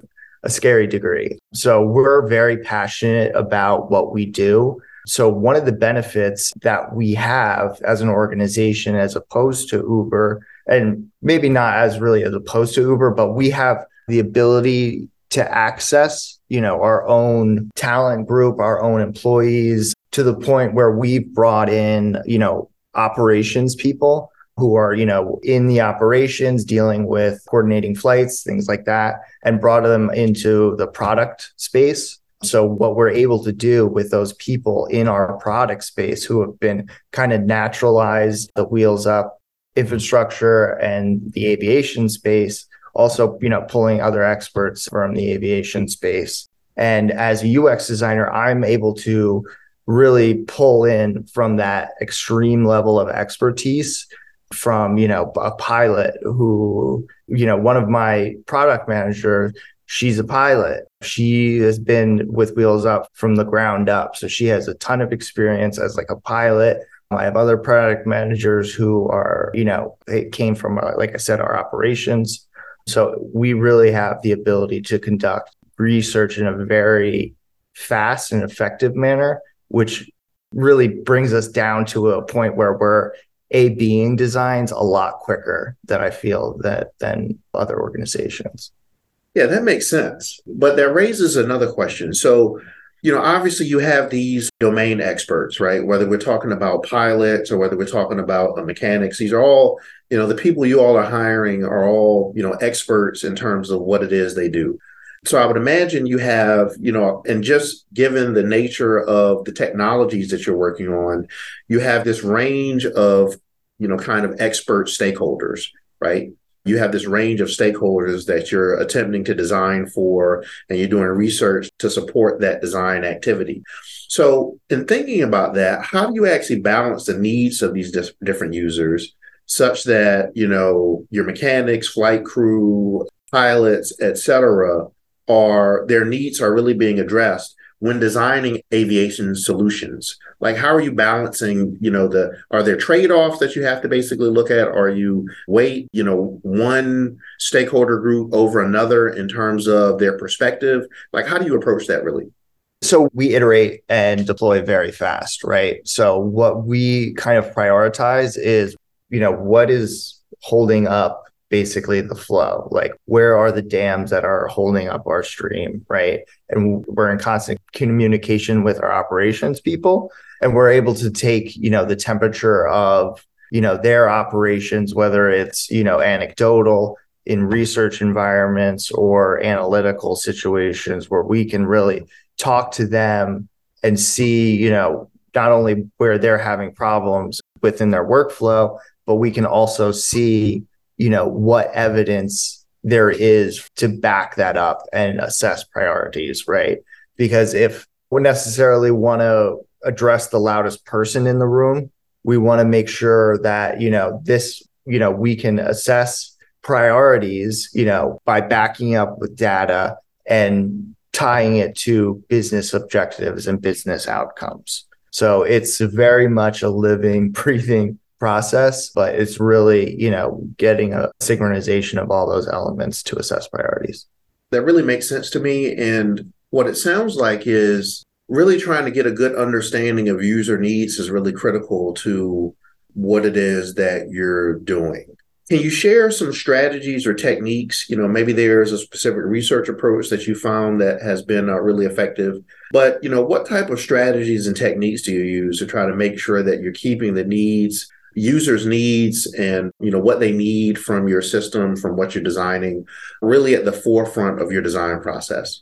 a 0.43 0.49
scary 0.49 0.85
degree. 0.85 1.39
So 1.53 1.83
we're 1.83 2.27
very 2.27 2.57
passionate 2.57 3.35
about 3.35 3.89
what 3.89 4.13
we 4.13 4.25
do. 4.25 4.79
So, 5.07 5.27
one 5.27 5.55
of 5.55 5.65
the 5.65 5.71
benefits 5.71 6.53
that 6.61 6.93
we 6.93 7.15
have 7.15 7.81
as 7.81 8.01
an 8.01 8.09
organization, 8.09 8.95
as 8.95 9.15
opposed 9.15 9.69
to 9.69 9.77
Uber, 9.77 10.45
and 10.69 11.11
maybe 11.21 11.49
not 11.49 11.75
as 11.75 11.99
really 11.99 12.23
as 12.23 12.33
opposed 12.33 12.75
to 12.75 12.81
Uber, 12.81 13.11
but 13.11 13.33
we 13.33 13.49
have 13.49 13.83
the 14.07 14.19
ability 14.19 15.09
to 15.31 15.51
access, 15.53 16.39
you 16.47 16.61
know, 16.61 16.81
our 16.81 17.05
own 17.07 17.69
talent 17.75 18.27
group, 18.27 18.59
our 18.59 18.81
own 18.81 19.01
employees 19.01 19.93
to 20.11 20.23
the 20.23 20.33
point 20.33 20.73
where 20.73 20.91
we've 20.91 21.33
brought 21.33 21.69
in, 21.69 22.17
you 22.25 22.39
know, 22.39 22.69
operations 22.95 23.75
people 23.75 24.31
who 24.57 24.75
are, 24.75 24.93
you 24.93 25.05
know, 25.05 25.39
in 25.43 25.67
the 25.67 25.81
operations 25.81 26.65
dealing 26.65 27.07
with 27.07 27.43
coordinating 27.47 27.95
flights, 27.95 28.43
things 28.43 28.67
like 28.67 28.85
that, 28.85 29.15
and 29.43 29.61
brought 29.61 29.83
them 29.83 30.09
into 30.11 30.75
the 30.77 30.87
product 30.87 31.53
space. 31.55 32.19
So 32.43 32.65
what 32.65 32.95
we're 32.95 33.09
able 33.09 33.43
to 33.43 33.51
do 33.51 33.85
with 33.87 34.11
those 34.11 34.33
people 34.33 34.85
in 34.87 35.07
our 35.07 35.37
product 35.37 35.83
space 35.83 36.23
who 36.23 36.41
have 36.41 36.59
been 36.59 36.89
kind 37.11 37.33
of 37.33 37.41
naturalized 37.41 38.51
the 38.55 38.65
wheels 38.65 39.05
up 39.05 39.38
infrastructure 39.79 40.71
and 40.79 41.33
the 41.33 41.47
aviation 41.47 42.09
space 42.09 42.65
also 42.93 43.37
you 43.41 43.49
know 43.49 43.61
pulling 43.61 44.01
other 44.01 44.23
experts 44.23 44.87
from 44.87 45.15
the 45.15 45.31
aviation 45.31 45.87
space. 45.87 46.47
And 46.75 47.11
as 47.11 47.43
a 47.43 47.61
ux 47.61 47.87
designer 47.87 48.29
i'm 48.31 48.63
able 48.63 48.93
to 48.93 49.45
really 49.85 50.35
pull 50.45 50.85
in 50.85 51.23
from 51.25 51.57
that 51.57 51.91
extreme 52.01 52.63
level 52.63 52.99
of 52.99 53.09
expertise 53.09 54.07
from 54.53 54.97
you 54.97 55.07
know 55.07 55.31
a 55.35 55.51
pilot 55.51 56.15
who 56.23 57.07
you 57.27 57.45
know 57.45 57.57
one 57.57 57.77
of 57.77 57.89
my 57.89 58.35
product 58.45 58.87
managers 58.87 59.53
she's 59.89 60.19
a 60.19 60.23
pilot. 60.23 60.87
She 61.01 61.57
has 61.57 61.79
been 61.79 62.31
with 62.31 62.55
wheels 62.55 62.85
up 62.85 63.09
from 63.13 63.35
the 63.35 63.43
ground 63.43 63.89
up. 63.89 64.15
So 64.15 64.27
she 64.27 64.45
has 64.45 64.67
a 64.67 64.75
ton 64.75 65.01
of 65.01 65.11
experience 65.11 65.79
as 65.79 65.97
like 65.97 66.11
a 66.11 66.15
pilot 66.15 66.83
I 67.11 67.23
have 67.23 67.35
other 67.35 67.57
product 67.57 68.05
managers 68.05 68.73
who 68.73 69.07
are, 69.09 69.51
you 69.55 69.65
know, 69.65 69.97
they 70.05 70.25
came 70.25 70.53
from, 70.53 70.77
uh, 70.77 70.91
like 70.95 71.13
I 71.13 71.17
said, 71.17 71.39
our 71.39 71.57
operations. 71.57 72.47
So 72.87 73.19
we 73.33 73.53
really 73.53 73.91
have 73.91 74.21
the 74.21 74.31
ability 74.31 74.81
to 74.83 74.99
conduct 74.99 75.55
research 75.77 76.37
in 76.37 76.45
a 76.45 76.65
very 76.65 77.33
fast 77.73 78.31
and 78.31 78.43
effective 78.43 78.95
manner, 78.95 79.41
which 79.69 80.09
really 80.53 80.87
brings 80.87 81.33
us 81.33 81.47
down 81.47 81.85
to 81.85 82.11
a 82.11 82.25
point 82.25 82.55
where 82.55 82.73
we're 82.73 83.11
a 83.51 83.69
being 83.69 84.15
designs 84.15 84.71
a 84.71 84.79
lot 84.79 85.15
quicker 85.19 85.75
than 85.85 86.01
I 86.01 86.11
feel 86.11 86.57
that 86.59 86.89
than 86.99 87.39
other 87.55 87.81
organizations. 87.81 88.71
Yeah, 89.33 89.47
that 89.47 89.63
makes 89.63 89.89
sense. 89.89 90.39
But 90.45 90.75
that 90.75 90.93
raises 90.93 91.35
another 91.35 91.71
question. 91.71 92.13
So 92.13 92.61
you 93.01 93.13
know, 93.13 93.21
obviously 93.21 93.65
you 93.65 93.79
have 93.79 94.09
these 94.09 94.49
domain 94.59 94.99
experts, 94.99 95.59
right? 95.59 95.85
Whether 95.85 96.07
we're 96.07 96.17
talking 96.17 96.51
about 96.51 96.83
pilots 96.83 97.51
or 97.51 97.57
whether 97.57 97.77
we're 97.77 97.85
talking 97.85 98.19
about 98.19 98.57
mechanics, 98.65 99.17
these 99.17 99.31
are 99.31 99.41
all, 99.41 99.79
you 100.09 100.17
know, 100.17 100.27
the 100.27 100.35
people 100.35 100.65
you 100.65 100.79
all 100.81 100.97
are 100.97 101.09
hiring 101.09 101.63
are 101.63 101.87
all, 101.87 102.33
you 102.35 102.43
know, 102.43 102.53
experts 102.53 103.23
in 103.23 103.35
terms 103.35 103.69
of 103.69 103.81
what 103.81 104.03
it 104.03 104.11
is 104.11 104.35
they 104.35 104.49
do. 104.49 104.77
So 105.25 105.41
I 105.41 105.45
would 105.45 105.57
imagine 105.57 106.05
you 106.05 106.17
have, 106.17 106.71
you 106.79 106.91
know, 106.91 107.23
and 107.27 107.43
just 107.43 107.85
given 107.93 108.33
the 108.33 108.43
nature 108.43 108.99
of 108.99 109.43
the 109.45 109.51
technologies 109.51 110.29
that 110.31 110.45
you're 110.45 110.57
working 110.57 110.87
on, 110.89 111.27
you 111.67 111.79
have 111.79 112.03
this 112.03 112.23
range 112.23 112.85
of, 112.85 113.35
you 113.79 113.87
know, 113.87 113.97
kind 113.97 114.25
of 114.25 114.39
expert 114.39 114.87
stakeholders, 114.87 115.67
right? 115.99 116.31
You 116.69 116.77
have 116.77 116.91
this 116.91 117.05
range 117.05 117.41
of 117.41 117.49
stakeholders 117.49 118.25
that 118.27 118.51
you're 118.51 118.79
attempting 118.79 119.23
to 119.25 119.33
design 119.33 119.87
for 119.87 120.43
and 120.69 120.79
you're 120.79 120.87
doing 120.87 121.05
research 121.05 121.69
to 121.79 121.89
support 121.89 122.39
that 122.39 122.61
design 122.61 123.03
activity. 123.03 123.63
So 124.07 124.59
in 124.69 124.85
thinking 124.85 125.23
about 125.23 125.55
that 125.55 125.83
how 125.83 126.07
do 126.07 126.13
you 126.15 126.27
actually 126.27 126.61
balance 126.61 127.05
the 127.05 127.17
needs 127.17 127.61
of 127.61 127.73
these 127.73 127.91
dis- 127.91 128.13
different 128.23 128.53
users 128.53 129.15
such 129.45 129.83
that 129.85 130.31
you 130.35 130.47
know 130.47 131.05
your 131.09 131.25
mechanics 131.25 131.89
flight 131.89 132.23
crew 132.23 133.05
pilots 133.31 133.99
etc 133.99 134.85
are 135.27 135.85
their 135.87 136.05
needs 136.05 136.39
are 136.39 136.53
really 136.53 136.73
being 136.73 136.99
addressed 136.99 137.55
when 137.79 137.99
designing 137.99 138.61
aviation 138.73 139.35
solutions? 139.35 140.17
Like 140.39 140.55
how 140.55 140.73
are 140.73 140.81
you 140.81 140.91
balancing 140.91 141.77
you 141.81 141.91
know 141.91 142.07
the 142.07 142.37
are 142.51 142.63
there 142.63 142.77
trade-offs 142.77 143.39
that 143.39 143.55
you 143.55 143.63
have 143.63 143.81
to 143.81 143.87
basically 143.87 144.29
look 144.29 144.51
at? 144.51 144.67
Are 144.67 144.89
you 144.89 145.27
weight 145.47 145.87
you 145.91 146.03
know 146.03 146.39
one 146.43 147.17
stakeholder 147.39 147.99
group 147.99 148.33
over 148.33 148.63
another 148.63 149.09
in 149.09 149.27
terms 149.27 149.67
of 149.67 149.99
their 149.99 150.17
perspective? 150.17 150.85
Like 151.11 151.25
how 151.25 151.37
do 151.37 151.45
you 151.45 151.55
approach 151.55 151.87
that 151.87 152.03
really? 152.03 152.31
So 152.81 153.09
we 153.13 153.35
iterate 153.35 153.83
and 153.89 154.25
deploy 154.25 154.61
very 154.61 154.91
fast 154.91 155.43
right? 155.43 155.85
So 155.87 156.19
what 156.19 156.65
we 156.65 157.13
kind 157.13 157.37
of 157.37 157.53
prioritize 157.53 158.37
is 158.37 158.75
you 159.09 159.19
know 159.19 159.31
what 159.31 159.69
is 159.69 160.21
holding 160.41 160.87
up 160.87 161.28
basically 161.49 161.99
the 161.99 162.15
flow 162.15 162.67
like 162.71 162.93
where 163.05 163.35
are 163.37 163.51
the 163.51 163.61
dams 163.61 164.11
that 164.11 164.23
are 164.23 164.47
holding 164.47 164.87
up 164.87 165.05
our 165.07 165.23
stream 165.23 165.85
right? 165.89 166.21
And 166.49 166.85
we're 166.87 167.09
in 167.11 167.19
constant 167.19 167.59
communication 167.73 168.63
with 168.63 168.81
our 168.81 168.91
operations 168.91 169.59
people 169.59 170.11
and 170.41 170.53
we're 170.53 170.69
able 170.69 170.93
to 170.95 171.09
take 171.09 171.55
you 171.55 171.69
know 171.69 171.85
the 171.85 171.95
temperature 171.95 172.67
of 172.67 173.25
you 173.51 173.61
know 173.61 173.77
their 173.77 174.09
operations 174.09 174.95
whether 174.95 175.29
it's 175.29 175.69
you 175.69 175.83
know 175.83 175.99
anecdotal 175.99 176.97
in 177.25 177.45
research 177.45 178.01
environments 178.01 178.91
or 178.91 179.43
analytical 179.43 180.15
situations 180.15 181.09
where 181.09 181.23
we 181.23 181.45
can 181.45 181.65
really 181.65 182.03
talk 182.37 182.71
to 182.71 182.87
them 182.87 183.47
and 183.83 183.99
see 183.99 184.55
you 184.55 184.69
know 184.69 185.09
not 185.35 185.51
only 185.51 185.87
where 185.97 186.17
they're 186.17 186.37
having 186.37 186.73
problems 186.73 187.41
within 187.61 187.91
their 187.91 188.05
workflow 188.05 188.77
but 189.05 189.15
we 189.15 189.31
can 189.31 189.45
also 189.45 189.91
see 189.91 190.63
you 190.99 191.09
know, 191.09 191.27
what 191.27 191.71
evidence 191.73 192.65
there 192.83 193.09
is 193.09 193.67
to 193.77 193.87
back 193.87 194.35
that 194.35 194.57
up 194.57 194.83
and 194.93 195.19
assess 195.19 195.63
priorities, 195.63 196.47
right? 196.47 196.79
Because 197.15 197.53
if 197.53 197.87
we 198.11 198.21
necessarily 198.21 198.91
want 198.91 199.21
to 199.21 199.57
address 199.83 200.27
the 200.27 200.39
loudest 200.39 200.85
person 200.85 201.25
in 201.25 201.39
the 201.39 201.47
room, 201.47 201.89
we 202.23 202.37
want 202.37 202.59
to 202.59 202.65
make 202.65 202.89
sure 202.89 203.39
that, 203.39 203.79
you 203.79 203.89
know, 203.89 204.21
this, 204.25 204.61
you 204.85 204.99
know, 204.99 205.09
we 205.09 205.35
can 205.35 205.57
assess 205.57 206.35
priorities, 206.61 207.69
you 207.73 207.85
know, 207.85 208.19
by 208.25 208.41
backing 208.41 208.95
up 208.95 209.17
with 209.19 209.37
data 209.37 209.97
and 210.25 210.95
tying 211.13 211.55
it 211.55 211.75
to 211.75 212.21
business 212.27 212.73
objectives 212.73 213.47
and 213.47 213.61
business 213.61 214.05
outcomes. 214.07 214.85
So 215.11 215.43
it's 215.43 215.79
very 215.79 216.27
much 216.27 216.61
a 216.61 216.69
living, 216.69 217.31
breathing 217.31 217.99
process, 218.19 218.89
but 218.89 219.15
it's 219.15 219.39
really, 219.39 219.99
you 219.99 220.11
know, 220.11 220.41
getting 220.57 220.93
a 220.93 221.11
synchronization 221.21 222.01
of 222.01 222.11
all 222.11 222.29
those 222.29 222.47
elements 222.47 223.01
to 223.03 223.17
assess 223.17 223.47
priorities. 223.47 224.05
That 224.51 224.63
really 224.63 224.83
makes 224.83 225.07
sense 225.07 225.29
to 225.31 225.39
me. 225.39 225.75
And 225.75 226.33
what 226.49 226.67
it 226.67 226.75
sounds 226.75 227.15
like 227.15 227.43
is 227.45 228.03
really 228.27 228.59
trying 228.59 228.85
to 228.85 228.91
get 228.91 229.07
a 229.07 229.11
good 229.11 229.35
understanding 229.35 230.09
of 230.09 230.23
user 230.23 230.59
needs 230.59 230.99
is 230.99 231.09
really 231.09 231.33
critical 231.33 231.93
to 231.93 232.55
what 232.93 233.25
it 233.25 233.37
is 233.37 233.75
that 233.75 234.09
you're 234.09 234.59
doing. 234.59 235.15
Can 235.49 235.61
you 235.61 235.71
share 235.71 236.11
some 236.11 236.31
strategies 236.31 237.07
or 237.07 237.15
techniques? 237.15 237.89
You 237.89 237.97
know, 237.97 238.07
maybe 238.07 238.33
there's 238.33 238.71
a 238.71 238.77
specific 238.77 239.23
research 239.23 239.67
approach 239.67 240.09
that 240.09 240.27
you 240.27 240.35
found 240.35 240.79
that 240.81 241.01
has 241.01 241.23
been 241.23 241.49
uh, 241.49 241.55
really 241.55 241.87
effective. 241.87 242.43
But, 242.71 243.03
you 243.03 243.09
know, 243.09 243.23
what 243.23 243.47
type 243.47 243.71
of 243.71 243.79
strategies 243.79 244.45
and 244.45 244.55
techniques 244.55 245.01
do 245.01 245.11
you 245.11 245.23
use 245.23 245.57
to 245.57 245.65
try 245.65 245.87
to 245.87 245.95
make 245.95 246.19
sure 246.19 246.43
that 246.43 246.61
you're 246.61 246.71
keeping 246.71 247.15
the 247.15 247.23
needs 247.23 247.89
users 248.15 248.65
needs 248.65 249.25
and 249.33 249.71
you 249.79 249.91
know 249.91 249.99
what 249.99 250.19
they 250.19 250.31
need 250.31 250.77
from 250.77 251.07
your 251.07 251.21
system 251.21 251.75
from 251.75 251.95
what 251.95 252.13
you're 252.13 252.23
designing 252.23 252.85
really 253.21 253.55
at 253.55 253.65
the 253.65 253.71
forefront 253.71 254.41
of 254.41 254.51
your 254.51 254.61
design 254.61 254.99
process 255.01 255.61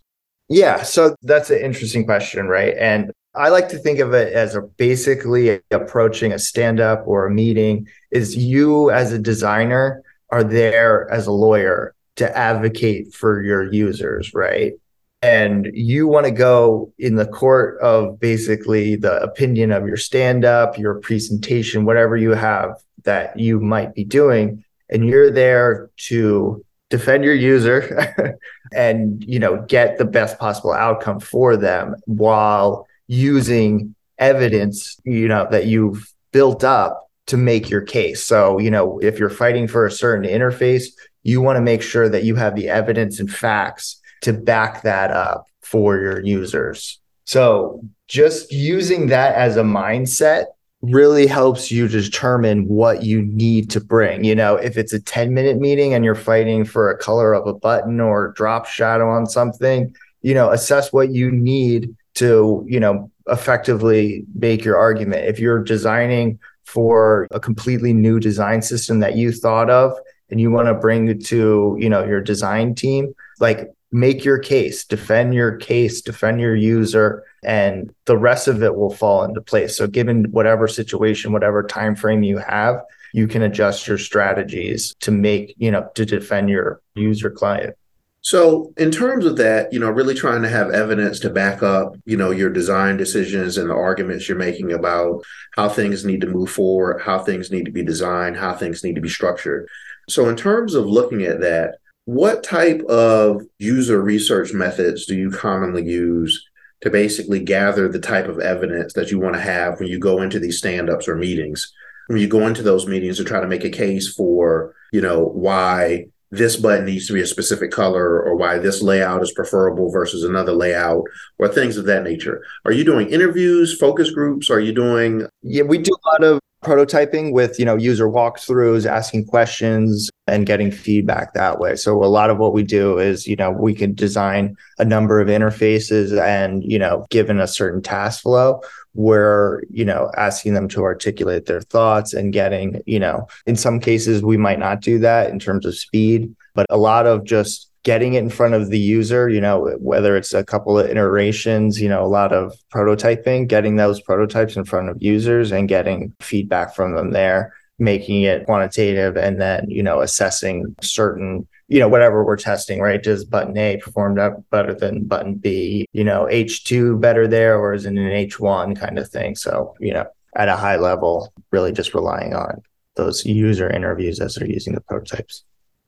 yeah 0.50 0.82
so 0.82 1.16
that's 1.24 1.50
an 1.50 1.60
interesting 1.60 2.06
question 2.06 2.48
right 2.48 2.76
and 2.78 3.12
i 3.36 3.50
like 3.50 3.68
to 3.70 3.78
think 3.78 4.00
of 4.00 4.14
it 4.14 4.34
as 4.34 4.56
a 4.56 4.62
basically 4.62 5.60
approaching 5.72 6.32
a 6.32 6.40
stand 6.40 6.80
up 6.80 7.04
or 7.06 7.28
a 7.28 7.32
meeting 7.32 7.88
is 8.12 8.36
you 8.36 8.90
as 8.92 9.12
a 9.12 9.20
designer 9.20 10.02
are 10.30 10.44
there 10.44 11.10
as 11.12 11.28
a 11.28 11.32
lawyer 11.32 11.94
to 12.18 12.38
advocate 12.38 13.14
for 13.14 13.42
your 13.42 13.72
users, 13.72 14.34
right? 14.34 14.74
And 15.22 15.70
you 15.74 16.08
want 16.08 16.26
to 16.26 16.32
go 16.32 16.94
in 17.00 17.16
the 17.16 17.26
court 17.26 17.80
of 17.82 18.20
basically 18.20 18.96
the 18.96 19.22
opinion 19.22 19.72
of 19.72 19.88
your 19.88 19.98
stand 19.98 20.46
up, 20.46 20.78
your 20.78 20.96
presentation, 20.96 21.86
whatever 21.86 22.16
you 22.16 22.32
have 22.32 22.76
that 23.04 23.40
you 23.40 23.60
might 23.60 23.96
be 23.96 24.04
doing. 24.04 24.64
And 24.90 25.06
you're 25.08 25.32
there 25.32 25.90
to 26.08 26.64
defend 26.90 27.24
your 27.24 27.36
user 27.36 28.38
and 28.74 29.24
you 29.26 29.40
know 29.40 29.66
get 29.68 29.98
the 29.98 30.06
best 30.06 30.40
possible 30.40 30.72
outcome 30.72 31.20
for 31.20 31.58
them 31.58 31.96
while 32.06 32.88
using 33.08 33.94
evidence 34.18 35.00
you 35.04 35.28
know 35.28 35.48
that 35.52 35.66
you've 35.66 36.12
built 36.32 36.64
up 36.64 37.10
to 37.26 37.38
make 37.38 37.70
your 37.70 37.82
case 37.82 38.24
so 38.24 38.58
you 38.58 38.72
know 38.72 39.00
if 39.00 39.20
you're 39.20 39.30
fighting 39.30 39.68
for 39.68 39.86
a 39.86 39.92
certain 39.92 40.30
interface 40.30 40.86
you 41.24 41.42
want 41.42 41.58
to 41.58 41.62
make 41.62 41.82
sure 41.82 42.08
that 42.08 42.24
you 42.24 42.36
have 42.36 42.56
the 42.56 42.70
evidence 42.70 43.20
and 43.20 43.30
facts 43.30 44.02
to 44.22 44.34
back 44.34 44.82
that 44.84 45.12
up 45.12 45.48
for 45.62 45.98
your 45.98 46.24
users 46.24 47.00
so 47.26 47.82
just 48.08 48.52
using 48.52 49.08
that 49.08 49.36
as 49.36 49.58
a 49.58 49.64
mindset 49.64 50.46
really 50.82 51.28
helps 51.28 51.72
you 51.72 51.88
determine 51.88 52.68
what 52.68 53.04
you 53.04 53.22
need 53.24 53.70
to 53.72 53.82
bring. 53.82 54.24
You 54.24 54.36
know, 54.36 54.56
if 54.56 54.78
it's 54.78 54.94
a 54.94 55.00
10 55.00 55.34
minute 55.34 55.58
meeting 55.58 55.94
and 55.94 56.06
you're 56.06 56.16
fighting 56.16 56.66
for 56.66 56.90
a 56.90 56.98
color 56.98 57.34
of 57.34 57.48
a 57.48 57.54
button 57.54 58.00
or 58.00 58.34
drop 58.34 58.68
shadow 58.68 59.10
on 59.10 59.26
something, 59.26 59.96
you 60.22 60.34
know, 60.34 60.52
assess 60.52 60.94
what 60.94 61.10
you 61.10 61.32
need 61.32 61.96
to, 62.16 62.64
you 62.68 62.80
know, 62.80 63.12
effectively 63.28 64.26
make 64.36 64.64
your 64.64 64.78
argument. 64.78 65.26
If 65.26 65.40
you're 65.40 65.64
designing 65.64 66.40
for 66.66 67.28
a 67.32 67.40
completely 67.40 67.94
new 67.94 68.20
design 68.20 68.62
system 68.62 69.00
that 69.00 69.16
you 69.16 69.32
thought 69.32 69.70
of 69.70 69.98
and 70.30 70.40
you 70.40 70.52
want 70.52 70.68
to 70.68 70.74
bring 70.74 71.08
it 71.08 71.26
to, 71.26 71.76
you 71.80 71.90
know, 71.90 72.06
your 72.06 72.22
design 72.22 72.76
team, 72.76 73.14
like 73.40 73.72
make 73.92 74.26
your 74.26 74.40
case, 74.40 74.86
defend 74.86 75.34
your 75.34 75.56
case, 75.58 76.02
defend 76.02 76.42
your 76.42 76.56
user, 76.56 77.24
and 77.44 77.94
the 78.06 78.18
rest 78.18 78.48
of 78.48 78.62
it 78.64 78.76
will 78.76 78.94
fall 78.94 79.24
into 79.24 79.42
place. 79.42 79.78
So 79.78 79.88
given 79.88 80.26
whatever 80.32 80.68
situation, 80.68 81.32
whatever 81.32 81.64
time 81.64 81.96
frame 81.96 82.24
you 82.24 82.38
have, 82.38 82.82
you 83.14 83.28
can 83.28 83.42
adjust 83.42 83.88
your 83.88 83.98
strategies 83.98 84.94
to 85.00 85.12
make, 85.12 85.56
you 85.58 85.72
know, 85.72 85.90
to 85.96 86.06
defend 86.06 86.50
your 86.50 86.82
user 86.96 87.32
client. 87.32 87.76
So, 88.22 88.74
in 88.76 88.92
terms 88.92 89.26
of 89.26 89.38
that, 89.38 89.72
you 89.72 89.80
know, 89.80 89.90
really 89.90 90.14
trying 90.14 90.42
to 90.42 90.50
have 90.50 90.72
evidence 90.72 91.20
to 91.22 91.30
back 91.30 91.64
up, 91.64 91.96
you 92.04 92.18
know, 92.18 92.32
your 92.32 92.50
design 92.50 92.98
decisions 92.98 93.58
and 93.58 93.70
the 93.70 93.74
arguments 93.74 94.28
you're 94.28 94.38
making 94.38 94.74
about 94.74 95.24
how 95.56 95.70
things 95.70 96.04
need 96.04 96.20
to 96.22 96.28
move 96.28 96.52
forward, 96.52 97.02
how 97.02 97.20
things 97.20 97.52
need 97.52 97.64
to 97.66 97.72
be 97.72 97.84
designed, 97.84 98.36
how 98.36 98.54
things 98.54 98.84
need 98.84 98.96
to 98.96 99.02
be 99.02 99.08
structured. 99.08 99.70
So, 100.10 100.28
in 100.28 100.36
terms 100.36 100.74
of 100.74 100.86
looking 100.86 101.24
at 101.24 101.40
that, 101.40 101.76
what 102.08 102.42
type 102.42 102.82
of 102.84 103.42
user 103.60 104.02
research 104.02 104.54
methods 104.54 105.06
do 105.06 105.14
you 105.14 105.30
commonly 105.30 105.84
use 105.84 106.42
to 106.80 106.90
basically 106.90 107.42
gather 107.42 107.90
the 107.90 108.00
type 108.00 108.30
of 108.30 108.40
evidence 108.40 108.94
that 108.94 109.12
you 109.12 109.20
want 109.20 109.36
to 109.36 109.42
have 109.42 109.78
when 109.78 109.90
you 109.90 110.00
go 110.00 110.22
into 110.22 110.40
these 110.40 110.58
stand-ups 110.58 111.10
or 111.10 111.18
meetings? 111.18 111.70
When 112.08 112.18
you 112.18 112.30
go 112.30 112.48
into 112.48 112.64
those 112.64 112.88
meetings 112.88 113.18
to 113.18 113.26
try 113.26 113.42
to 113.42 113.48
make 113.48 113.66
a 113.66 113.70
case 113.70 114.08
for, 114.08 114.74
you 114.94 115.02
know, 115.02 115.26
why 115.26 116.06
this 116.32 116.56
button 116.56 116.86
needs 116.86 117.08
to 117.08 117.14
be 117.14 117.20
a 117.20 117.28
specific 117.28 117.72
color 117.72 118.22
or 118.22 118.38
why 118.38 118.58
this 118.58 118.82
layout 118.82 119.22
is 119.22 119.34
preferable 119.34 119.92
versus 119.92 120.24
another 120.24 120.54
layout 120.54 121.04
or 121.40 121.50
things 121.50 121.76
of 121.76 121.84
that 121.88 122.04
nature. 122.04 122.42
Are 122.64 122.72
you 122.72 122.86
doing 122.86 123.10
interviews, 123.10 123.78
focus 123.78 124.12
groups? 124.12 124.50
Are 124.50 124.62
you 124.62 124.72
doing 124.72 125.28
Yeah, 125.44 125.64
we 125.64 125.78
do 125.78 125.92
a 125.92 126.10
lot 126.10 126.24
of 126.24 126.40
prototyping 126.68 127.32
with 127.32 127.58
you 127.58 127.66
know 127.66 127.76
user 127.76 128.08
walkthroughs 128.08 128.86
asking 128.86 129.26
questions 129.26 130.10
and 130.28 130.46
getting 130.46 130.70
feedback 130.70 131.34
that 131.34 131.60
way. 131.60 131.76
So 131.78 132.04
a 132.04 132.06
lot 132.06 132.30
of 132.30 132.38
what 132.38 132.54
we 132.54 132.64
do 132.64 133.00
is 133.00 133.26
you 133.26 133.38
know 133.38 133.52
we 133.52 133.74
can 133.74 133.94
design 133.94 134.58
a 134.78 134.86
number 134.86 135.22
of 135.22 135.30
interfaces 135.30 136.20
and 136.22 136.64
you 136.64 136.78
know 136.78 137.06
given 137.10 137.40
a 137.40 137.48
certain 137.48 137.82
task 137.82 138.22
flow 138.22 138.62
we're 138.94 139.62
you 139.70 139.86
know 139.86 140.12
asking 140.18 140.56
them 140.56 140.68
to 140.68 140.84
articulate 140.84 141.46
their 141.46 141.62
thoughts 141.62 142.14
and 142.14 142.34
getting 142.34 142.82
you 142.86 143.00
know 143.00 143.28
in 143.46 143.56
some 143.56 143.80
cases 143.80 144.24
we 144.24 144.38
might 144.38 144.58
not 144.58 144.82
do 144.82 144.98
that 144.98 145.30
in 145.30 145.38
terms 145.38 145.66
of 145.66 145.78
speed 145.78 146.36
but 146.56 146.66
a 146.72 146.78
lot 146.78 147.06
of 147.06 147.24
just 147.24 147.67
getting 147.88 148.16
it 148.16 148.20
in 148.22 148.30
front 148.30 148.54
of 148.54 148.70
the 148.70 148.78
user, 148.78 149.30
you 149.30 149.40
know, 149.40 149.74
whether 149.80 150.18
it's 150.18 150.34
a 150.34 150.44
couple 150.44 150.78
of 150.78 150.90
iterations, 150.90 151.82
you 151.82 151.88
know, 151.88 152.04
a 152.04 152.06
lot 152.06 152.34
of 152.34 152.54
prototyping, 152.70 153.48
getting 153.48 153.78
those 153.78 154.02
prototypes 154.02 154.58
in 154.58 154.66
front 154.66 154.90
of 154.90 155.02
users 155.02 155.54
and 155.54 155.70
getting 155.70 156.14
feedback 156.20 156.76
from 156.76 156.96
them 156.96 157.12
there, 157.12 157.54
making 157.80 158.24
it 158.24 158.46
quantitative 158.46 159.16
and 159.16 159.40
then, 159.40 159.70
you 159.70 159.82
know, 159.82 160.02
assessing 160.02 160.76
certain 160.82 161.48
you 161.70 161.80
know, 161.80 161.88
whatever 161.88 162.24
we're 162.24 162.38
testing, 162.38 162.80
right? 162.80 163.04
Does 163.04 163.26
button 163.26 163.58
A 163.58 163.78
perform 163.78 164.16
better 164.52 164.74
than 164.74 165.06
button 165.06 165.36
B? 165.36 165.86
You 165.92 166.06
know, 166.06 166.26
H2 166.32 167.00
better 167.02 167.28
there, 167.28 167.58
or 167.60 167.74
is 167.74 167.86
it 167.86 167.90
an 167.90 167.98
H1 167.98 168.80
kind 168.80 168.98
of 168.98 169.10
thing? 169.10 169.36
So, 169.36 169.76
you 169.82 169.94
know, 169.94 170.06
at 170.38 170.48
a 170.48 170.56
high 170.56 170.78
level, 170.78 171.34
really 171.52 171.74
just 171.74 171.94
relying 171.94 172.34
on 172.34 172.62
those 172.96 173.26
user 173.26 173.70
interviews 173.70 174.22
as 174.22 174.36
they're 174.36 174.48
using 174.48 174.76
the 174.76 174.82
prototypes. 174.82 175.44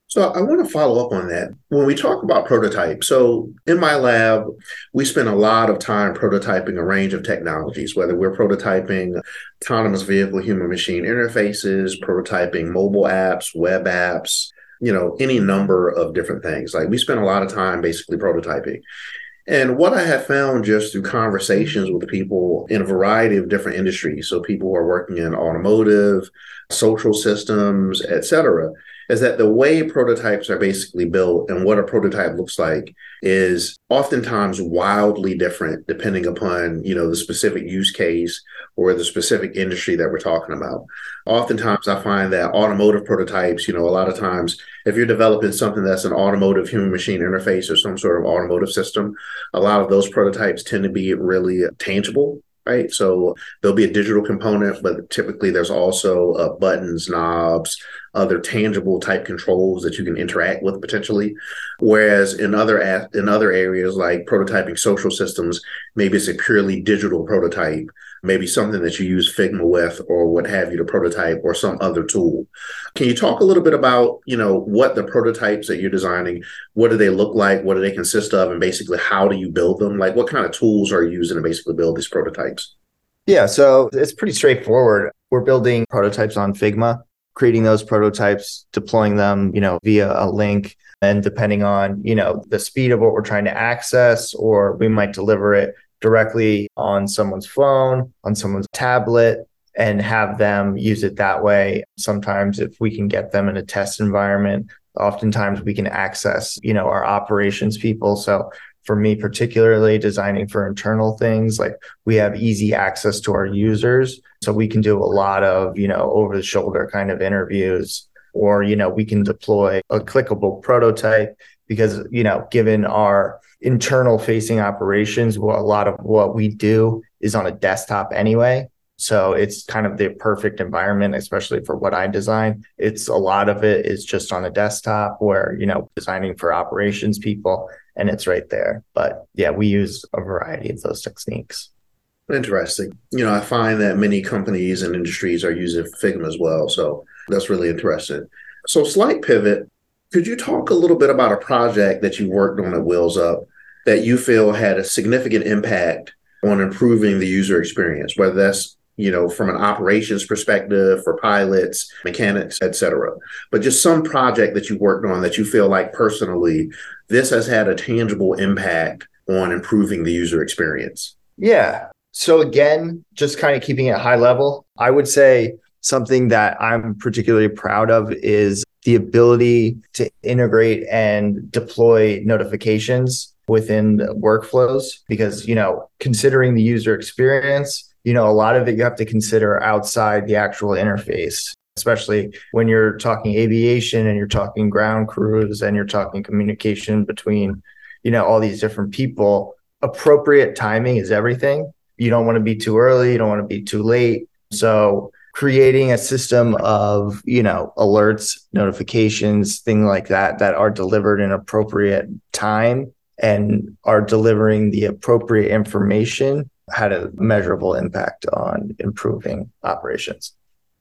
So 0.10 0.32
I 0.32 0.42
want 0.42 0.66
to 0.66 0.72
follow 0.72 1.06
up 1.06 1.12
on 1.12 1.28
that. 1.28 1.52
When 1.68 1.86
we 1.86 1.94
talk 1.94 2.24
about 2.24 2.48
prototype, 2.48 3.04
so 3.04 3.54
in 3.68 3.80
my 3.80 3.96
lab, 3.96 4.44
we 4.92 5.06
spend 5.06 5.30
a 5.30 5.36
lot 5.36 5.70
of 5.70 5.78
time 5.78 6.16
prototyping 6.16 6.80
a 6.80 6.84
range 6.84 7.14
of 7.14 7.22
technologies, 7.22 7.96
whether 7.96 8.16
we're 8.16 8.36
prototyping 8.36 9.22
autonomous 9.64 10.02
vehicle 10.02 10.42
human 10.42 10.68
machine 10.68 11.04
interfaces, 11.04 11.94
prototyping 12.02 12.72
mobile 12.72 13.04
apps, 13.04 13.52
web 13.56 13.86
apps, 13.86 14.52
you 14.82 14.92
know, 14.92 15.16
any 15.20 15.40
number 15.40 15.90
of 15.90 16.16
different 16.16 16.42
things. 16.42 16.74
Like 16.74 16.90
we 16.90 16.98
spend 16.98 17.20
a 17.20 17.26
lot 17.26 17.44
of 17.44 17.54
time 17.54 17.80
basically 17.80 18.18
prototyping. 18.18 18.82
And 19.48 19.78
what 19.78 19.94
I 19.94 20.02
have 20.02 20.26
found 20.26 20.64
just 20.64 20.92
through 20.92 21.04
conversations 21.04 21.92
with 21.92 22.08
people 22.08 22.66
in 22.72 22.82
a 22.82 22.86
variety 22.86 23.38
of 23.38 23.48
different 23.48 23.78
industries, 23.78 24.28
so 24.28 24.42
people 24.42 24.70
who 24.70 24.76
are 24.76 24.88
working 24.88 25.18
in 25.18 25.36
automotive, 25.36 26.32
social 26.72 27.14
systems, 27.14 28.04
et 28.04 28.26
cetera, 28.26 28.72
is 29.10 29.22
that 29.22 29.40
the 29.40 29.50
way 29.50 29.84
prototypes 29.84 30.50
are 30.50 30.60
basically 30.60 31.06
built 31.06 31.50
and 31.50 31.66
what 31.66 31.80
a 31.80 31.84
prototype 31.84 32.38
looks 32.38 32.60
like 32.60 32.96
is 33.22 33.78
oftentimes 33.90 34.62
wildly 34.62 35.36
different 35.36 35.86
depending 35.88 36.26
upon 36.26 36.84
you 36.84 36.96
know 36.96 37.10
the 37.10 37.16
specific 37.16 37.64
use 37.64 37.92
case 37.92 38.42
or 38.76 38.94
the 38.94 39.04
specific 39.04 39.56
industry 39.56 39.96
that 39.96 40.10
we're 40.10 40.20
talking 40.20 40.56
about 40.56 40.86
oftentimes 41.26 41.88
i 41.88 42.02
find 42.02 42.32
that 42.32 42.52
automotive 42.52 43.04
prototypes 43.04 43.68
you 43.68 43.74
know 43.74 43.88
a 43.88 43.90
lot 43.90 44.08
of 44.08 44.18
times 44.18 44.62
if 44.86 44.96
you're 44.96 45.06
developing 45.06 45.52
something 45.52 45.84
that's 45.84 46.06
an 46.06 46.14
automotive 46.14 46.70
human 46.70 46.92
machine 46.92 47.20
interface 47.20 47.70
or 47.70 47.76
some 47.76 47.98
sort 47.98 48.22
of 48.22 48.28
automotive 48.28 48.72
system 48.72 49.14
a 49.54 49.60
lot 49.60 49.82
of 49.82 49.90
those 49.90 50.10
prototypes 50.10 50.64
tend 50.64 50.84
to 50.84 50.90
be 50.90 51.14
really 51.14 51.64
tangible 51.80 52.42
right? 52.70 52.92
So 52.92 53.36
there'll 53.62 53.76
be 53.76 53.86
a 53.86 53.92
digital 53.92 54.24
component, 54.24 54.84
but 54.84 55.10
typically 55.10 55.50
there's 55.50 55.72
also 55.72 56.34
uh, 56.34 56.54
buttons, 56.58 57.10
knobs, 57.10 57.82
other 58.14 58.40
tangible 58.40 59.00
type 59.00 59.26
controls 59.26 59.84
that 59.84 59.98
you 59.98 60.04
can 60.04 60.18
interact 60.18 60.64
with 60.64 60.82
potentially. 60.82 61.36
Whereas 61.80 62.34
in 62.34 62.56
other 62.56 62.80
in 63.14 63.30
other 63.30 63.52
areas 63.52 63.96
like 63.96 64.26
prototyping 64.26 64.78
social 64.78 65.12
systems, 65.12 65.62
maybe 65.96 66.18
it's 66.18 66.28
a 66.28 66.34
purely 66.34 66.82
digital 66.82 67.26
prototype, 67.26 67.90
maybe 68.24 68.48
something 68.48 68.82
that 68.82 69.00
you 69.00 69.08
use 69.08 69.34
Figma 69.34 69.64
with 69.64 70.02
or 70.08 70.28
what 70.28 70.48
have 70.48 70.72
you 70.72 70.78
to 70.78 70.86
prototype 70.86 71.42
or 71.44 71.54
some 71.54 71.78
other 71.82 72.04
tool. 72.04 72.48
Can 72.96 73.08
you 73.08 73.16
talk 73.16 73.40
a 73.40 73.46
little 73.46 73.64
bit 73.64 73.74
about, 73.74 74.20
you 74.26 74.38
know, 74.38 74.60
what 74.60 74.96
the 74.96 75.04
prototypes 75.04 75.68
that 75.68 75.80
you're 75.80 75.90
designing, 75.90 76.44
what 76.74 76.90
do 76.90 76.98
they 76.98 77.10
look 77.10 77.36
like, 77.36 77.64
what 77.64 77.76
do 77.76 77.82
they 77.82 77.92
consist 77.92 78.34
of, 78.34 78.52
and 78.52 78.60
basically 78.60 78.98
how 78.98 79.28
do 79.28 79.38
you 79.38 79.50
build 79.50 79.80
them? 79.80 79.98
Like 79.98 80.16
what 80.16 80.30
kind 80.30 80.46
of 80.46 80.52
tools 80.52 80.92
are 80.92 81.04
you 81.04 81.12
using 81.12 81.38
to 81.38 81.44
basically 81.44 81.76
build 81.76 81.98
these 81.98 82.10
prototypes? 82.10 82.76
Yeah, 83.28 83.46
so 83.46 83.90
it's 83.94 84.14
pretty 84.14 84.34
straightforward. 84.34 85.12
We're 85.30 85.42
building 85.42 85.86
prototypes 85.90 86.36
on 86.36 86.54
Figma 86.56 87.04
creating 87.40 87.64
those 87.64 87.82
prototypes, 87.82 88.66
deploying 88.74 89.16
them, 89.16 89.56
you 89.56 89.62
know, 89.62 89.80
via 89.82 90.12
a 90.22 90.28
link. 90.30 90.76
And 91.02 91.24
depending 91.24 91.64
on, 91.64 92.02
you 92.04 92.14
know, 92.14 92.44
the 92.50 92.60
speed 92.60 92.92
of 92.92 93.00
what 93.00 93.14
we're 93.14 93.22
trying 93.22 93.46
to 93.46 93.58
access, 93.58 94.34
or 94.34 94.76
we 94.76 94.90
might 94.90 95.14
deliver 95.14 95.54
it 95.54 95.74
directly 96.02 96.68
on 96.76 97.08
someone's 97.08 97.48
phone, 97.48 98.14
on 98.26 98.36
someone's 98.36 98.68
tablet, 98.74 99.48
and 99.78 100.02
have 100.02 100.38
them 100.38 100.78
use 100.78 101.02
it 101.06 101.16
that 101.16 101.42
way. 101.42 101.86
Sometimes 101.98 102.60
if 102.60 102.76
we 102.82 102.94
can 102.94 103.08
get 103.08 103.32
them 103.32 103.48
in 103.48 103.56
a 103.56 103.64
test 103.64 104.02
environment, 104.02 104.70
oftentimes 105.00 105.62
we 105.62 105.74
can 105.74 105.88
access, 105.88 106.60
you 106.62 106.74
know, 106.74 106.88
our 106.88 107.06
operations 107.06 107.78
people. 107.78 108.18
So 108.18 108.52
for 108.84 108.96
me 108.96 109.16
particularly 109.16 109.98
designing 109.98 110.48
for 110.48 110.68
internal 110.68 111.18
things 111.18 111.60
like 111.60 111.76
we 112.06 112.16
have 112.16 112.36
easy 112.36 112.74
access 112.74 113.20
to 113.20 113.34
our 113.34 113.46
users 113.46 114.22
so 114.42 114.54
we 114.54 114.68
can 114.68 114.82
do 114.82 114.98
a 114.98 115.06
lot 115.06 115.44
of 115.44 115.78
you 115.78 115.88
know 115.88 116.12
over 116.12 116.36
the 116.36 116.44
shoulder 116.44 116.90
kind 116.92 117.12
of 117.12 117.22
interviews. 117.22 118.06
Or 118.34 118.62
you 118.62 118.76
know 118.76 118.90
we 118.90 119.06
can 119.06 119.24
deploy 119.24 119.82
a 119.90 120.00
clickable 120.00 120.62
prototype 120.62 121.36
because 121.68 122.08
you 122.12 122.24
know 122.24 122.48
given 122.52 122.86
our 122.86 123.40
internal 123.62 124.18
facing 124.20 124.60
operations 124.60 125.38
well, 125.38 125.60
a 125.60 125.66
lot 125.66 125.88
of 125.88 125.96
what 126.02 126.36
we 126.36 126.48
do 126.48 127.02
is 127.20 127.36
on 127.36 127.48
a 127.48 127.52
desktop 127.52 128.12
anyway. 128.14 128.70
So 128.98 129.32
it's 129.32 129.64
kind 129.64 129.86
of 129.86 129.98
the 129.98 130.10
perfect 130.10 130.60
environment, 130.60 131.16
especially 131.16 131.64
for 131.64 131.76
what 131.78 131.94
I 131.94 132.08
design. 132.08 132.66
It's 132.78 133.08
a 133.08 133.16
lot 133.16 133.48
of 133.48 133.64
it 133.64 133.86
is 133.86 134.04
just 134.04 134.34
on 134.34 134.44
a 134.44 134.50
desktop 134.50 135.18
where, 135.22 135.56
you 135.58 135.66
know, 135.66 135.90
designing 135.96 136.36
for 136.36 136.54
operations 136.54 137.18
people 137.18 137.70
and 138.00 138.10
it's 138.10 138.26
right 138.26 138.50
there. 138.50 138.84
But 138.94 139.26
yeah, 139.36 139.52
we 139.52 139.68
use 139.68 140.06
a 140.14 140.22
variety 140.22 140.70
of 140.70 140.82
those 140.82 141.02
techniques. 141.02 141.70
Interesting. 142.34 142.98
You 143.12 143.26
know, 143.26 143.34
I 143.34 143.42
find 143.42 143.82
that 143.82 143.98
many 143.98 144.22
companies 144.22 144.82
and 144.82 144.96
industries 144.96 145.44
are 145.44 145.52
using 145.52 145.86
Figma 146.02 146.28
as 146.28 146.38
well. 146.40 146.70
So 146.70 147.06
that's 147.28 147.50
really 147.50 147.70
interesting. 147.70 148.28
So, 148.68 148.84
slight 148.84 149.22
pivot. 149.22 149.70
Could 150.12 150.26
you 150.26 150.36
talk 150.36 150.70
a 150.70 150.76
little 150.76 150.98
bit 150.98 151.10
about 151.10 151.32
a 151.32 151.38
project 151.38 152.02
that 152.02 152.20
you 152.20 152.30
worked 152.30 152.60
on 152.60 152.74
at 152.74 152.86
Wheels 152.86 153.18
Up 153.18 153.46
that 153.86 154.04
you 154.04 154.18
feel 154.18 154.54
had 154.54 154.78
a 154.78 154.84
significant 154.84 155.46
impact 155.46 156.14
on 156.44 156.62
improving 156.62 157.20
the 157.20 157.28
user 157.28 157.60
experience, 157.60 158.18
whether 158.18 158.34
that's 158.34 158.78
you 159.00 159.10
know, 159.10 159.30
from 159.30 159.50
an 159.50 159.56
operations 159.56 160.26
perspective 160.26 161.02
for 161.06 161.18
pilots, 161.18 161.90
mechanics, 162.04 162.60
et 162.62 162.76
cetera. 162.76 163.16
But 163.50 163.62
just 163.62 163.82
some 163.82 164.04
project 164.04 164.54
that 164.56 164.70
you 164.70 164.78
worked 164.78 165.06
on 165.06 165.22
that 165.22 165.38
you 165.38 165.46
feel 165.46 165.70
like 165.70 165.94
personally, 165.94 166.70
this 167.08 167.30
has 167.30 167.48
had 167.48 167.70
a 167.70 167.76
tangible 167.76 168.34
impact 168.34 169.08
on 169.30 169.54
improving 169.54 170.04
the 170.04 170.12
user 170.12 170.44
experience. 170.44 171.16
Yeah. 171.38 171.88
So 172.12 172.42
again, 172.42 173.06
just 173.14 173.40
kind 173.40 173.56
of 173.56 173.64
keeping 173.64 173.86
it 173.86 173.98
high 173.98 174.18
level, 174.18 174.66
I 174.78 174.92
would 174.92 175.08
say 175.08 175.54
something 175.80 176.28
that 176.28 176.62
I'm 176.62 176.96
particularly 176.96 177.48
proud 177.48 177.90
of 177.90 178.12
is 178.12 178.66
the 178.84 178.96
ability 178.96 179.78
to 179.94 180.10
integrate 180.24 180.86
and 180.92 181.50
deploy 181.50 182.22
notifications 182.26 183.34
within 183.48 183.98
workflows 184.22 185.00
because 185.08 185.48
you 185.48 185.56
know 185.56 185.90
considering 186.00 186.54
the 186.54 186.62
user 186.62 186.94
experience 186.94 187.89
you 188.04 188.14
know, 188.14 188.28
a 188.28 188.32
lot 188.32 188.56
of 188.56 188.68
it 188.68 188.78
you 188.78 188.84
have 188.84 188.96
to 188.98 189.06
consider 189.06 189.62
outside 189.62 190.28
the 190.28 190.36
actual 190.36 190.72
interface, 190.72 191.54
especially 191.78 192.34
when 192.52 192.68
you're 192.68 192.98
talking 192.98 193.36
aviation 193.36 194.08
and 194.08 194.18
you're 194.18 194.28
talking 194.28 194.70
ground 194.70 195.08
crews 195.08 195.62
and 195.62 195.76
you're 195.76 195.86
talking 195.86 196.24
communication 196.24 197.04
between, 197.04 197.62
you 198.04 198.12
know, 198.12 198.26
all 198.26 198.40
these 198.40 198.62
different 198.62 198.92
people. 198.92 199.56
Appropriate 199.82 200.56
timing 200.56 200.98
is 200.98 201.12
everything. 201.12 201.72
You 201.98 202.10
don't 202.10 202.26
want 202.26 202.38
to 202.38 202.44
be 202.44 202.56
too 202.56 202.78
early, 202.78 203.12
you 203.12 203.18
don't 203.18 203.30
want 203.30 203.42
to 203.42 203.48
be 203.48 203.62
too 203.62 203.84
late. 203.84 204.28
So, 204.52 205.12
creating 205.34 205.92
a 205.92 205.98
system 205.98 206.56
of, 206.56 207.22
you 207.24 207.44
know, 207.44 207.72
alerts, 207.78 208.46
notifications, 208.52 209.60
things 209.60 209.86
like 209.86 210.08
that 210.08 210.40
that 210.40 210.56
are 210.56 210.72
delivered 210.72 211.22
in 211.22 211.32
appropriate 211.32 212.10
time 212.34 212.92
and 213.22 213.78
are 213.84 214.02
delivering 214.02 214.72
the 214.72 214.86
appropriate 214.86 215.54
information 215.54 216.50
had 216.74 216.92
a 216.92 217.12
measurable 217.14 217.76
impact 217.76 218.26
on 218.28 218.76
improving 218.80 219.52
operations. 219.64 220.36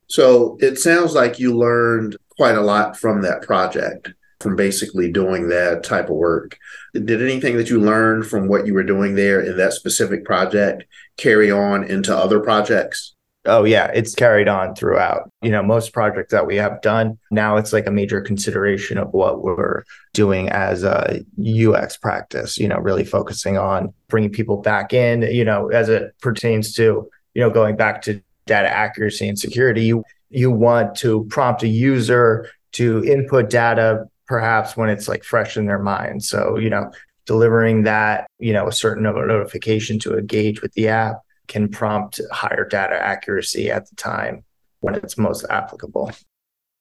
So 0.07 0.57
it 0.59 0.79
sounds 0.79 1.13
like 1.13 1.39
you 1.39 1.55
learned 1.55 2.17
quite 2.35 2.55
a 2.55 2.61
lot 2.61 2.97
from 2.97 3.21
that 3.21 3.43
project, 3.43 4.11
from 4.39 4.55
basically 4.55 5.11
doing 5.11 5.49
that 5.49 5.83
type 5.83 6.09
of 6.09 6.15
work. 6.15 6.57
Did 6.93 7.21
anything 7.21 7.57
that 7.57 7.69
you 7.69 7.79
learned 7.79 8.25
from 8.25 8.47
what 8.47 8.65
you 8.65 8.73
were 8.73 8.83
doing 8.83 9.15
there 9.15 9.41
in 9.41 9.57
that 9.57 9.73
specific 9.73 10.25
project 10.25 10.85
carry 11.17 11.51
on 11.51 11.83
into 11.83 12.15
other 12.15 12.39
projects? 12.39 13.13
Oh 13.45 13.63
yeah, 13.63 13.87
it's 13.93 14.15
carried 14.15 14.49
on 14.49 14.75
throughout. 14.75 15.31
You 15.41 15.51
know, 15.51 15.63
most 15.63 15.93
projects 15.93 16.31
that 16.31 16.45
we 16.45 16.57
have 16.57 16.81
done 16.81 17.17
now 17.31 17.55
it's 17.55 17.71
like 17.71 17.87
a 17.87 17.91
major 17.91 18.19
consideration 18.21 18.97
of 18.97 19.13
what 19.13 19.41
we're 19.41 19.83
doing 20.13 20.49
as 20.49 20.83
a 20.83 21.21
UX 21.39 21.95
practice, 21.97 22.57
you 22.57 22.67
know, 22.67 22.77
really 22.77 23.05
focusing 23.05 23.57
on 23.57 23.93
bringing 24.09 24.31
people 24.31 24.57
back 24.57 24.93
in, 24.93 25.21
you 25.21 25.45
know, 25.45 25.69
as 25.69 25.87
it 25.87 26.13
pertains 26.21 26.73
to, 26.75 27.09
you 27.33 27.41
know, 27.41 27.49
going 27.49 27.77
back 27.77 28.01
to 28.03 28.21
data 28.45 28.67
accuracy 28.67 29.27
and 29.27 29.39
security, 29.39 29.85
you 29.85 30.03
you 30.29 30.51
want 30.51 30.95
to 30.95 31.25
prompt 31.25 31.63
a 31.63 31.67
user 31.67 32.49
to 32.73 33.03
input 33.05 33.49
data 33.49 34.05
perhaps 34.27 34.77
when 34.77 34.89
it's 34.89 35.07
like 35.07 35.23
fresh 35.23 35.57
in 35.57 35.65
their 35.65 35.79
mind. 35.79 36.23
So, 36.23 36.57
you 36.57 36.69
know, 36.69 36.91
delivering 37.25 37.83
that, 37.83 38.27
you 38.37 38.53
know, 38.53 38.67
a 38.67 38.71
certain 38.71 39.03
notification 39.03 39.97
to 39.99 40.17
engage 40.17 40.61
with 40.61 40.73
the 40.73 40.89
app 40.89 41.21
can 41.49 41.67
prompt 41.67 42.21
higher 42.31 42.65
data 42.65 42.95
accuracy 42.95 43.69
at 43.69 43.89
the 43.89 43.95
time 43.95 44.45
when 44.79 44.95
it's 44.95 45.17
most 45.17 45.45
applicable. 45.49 46.11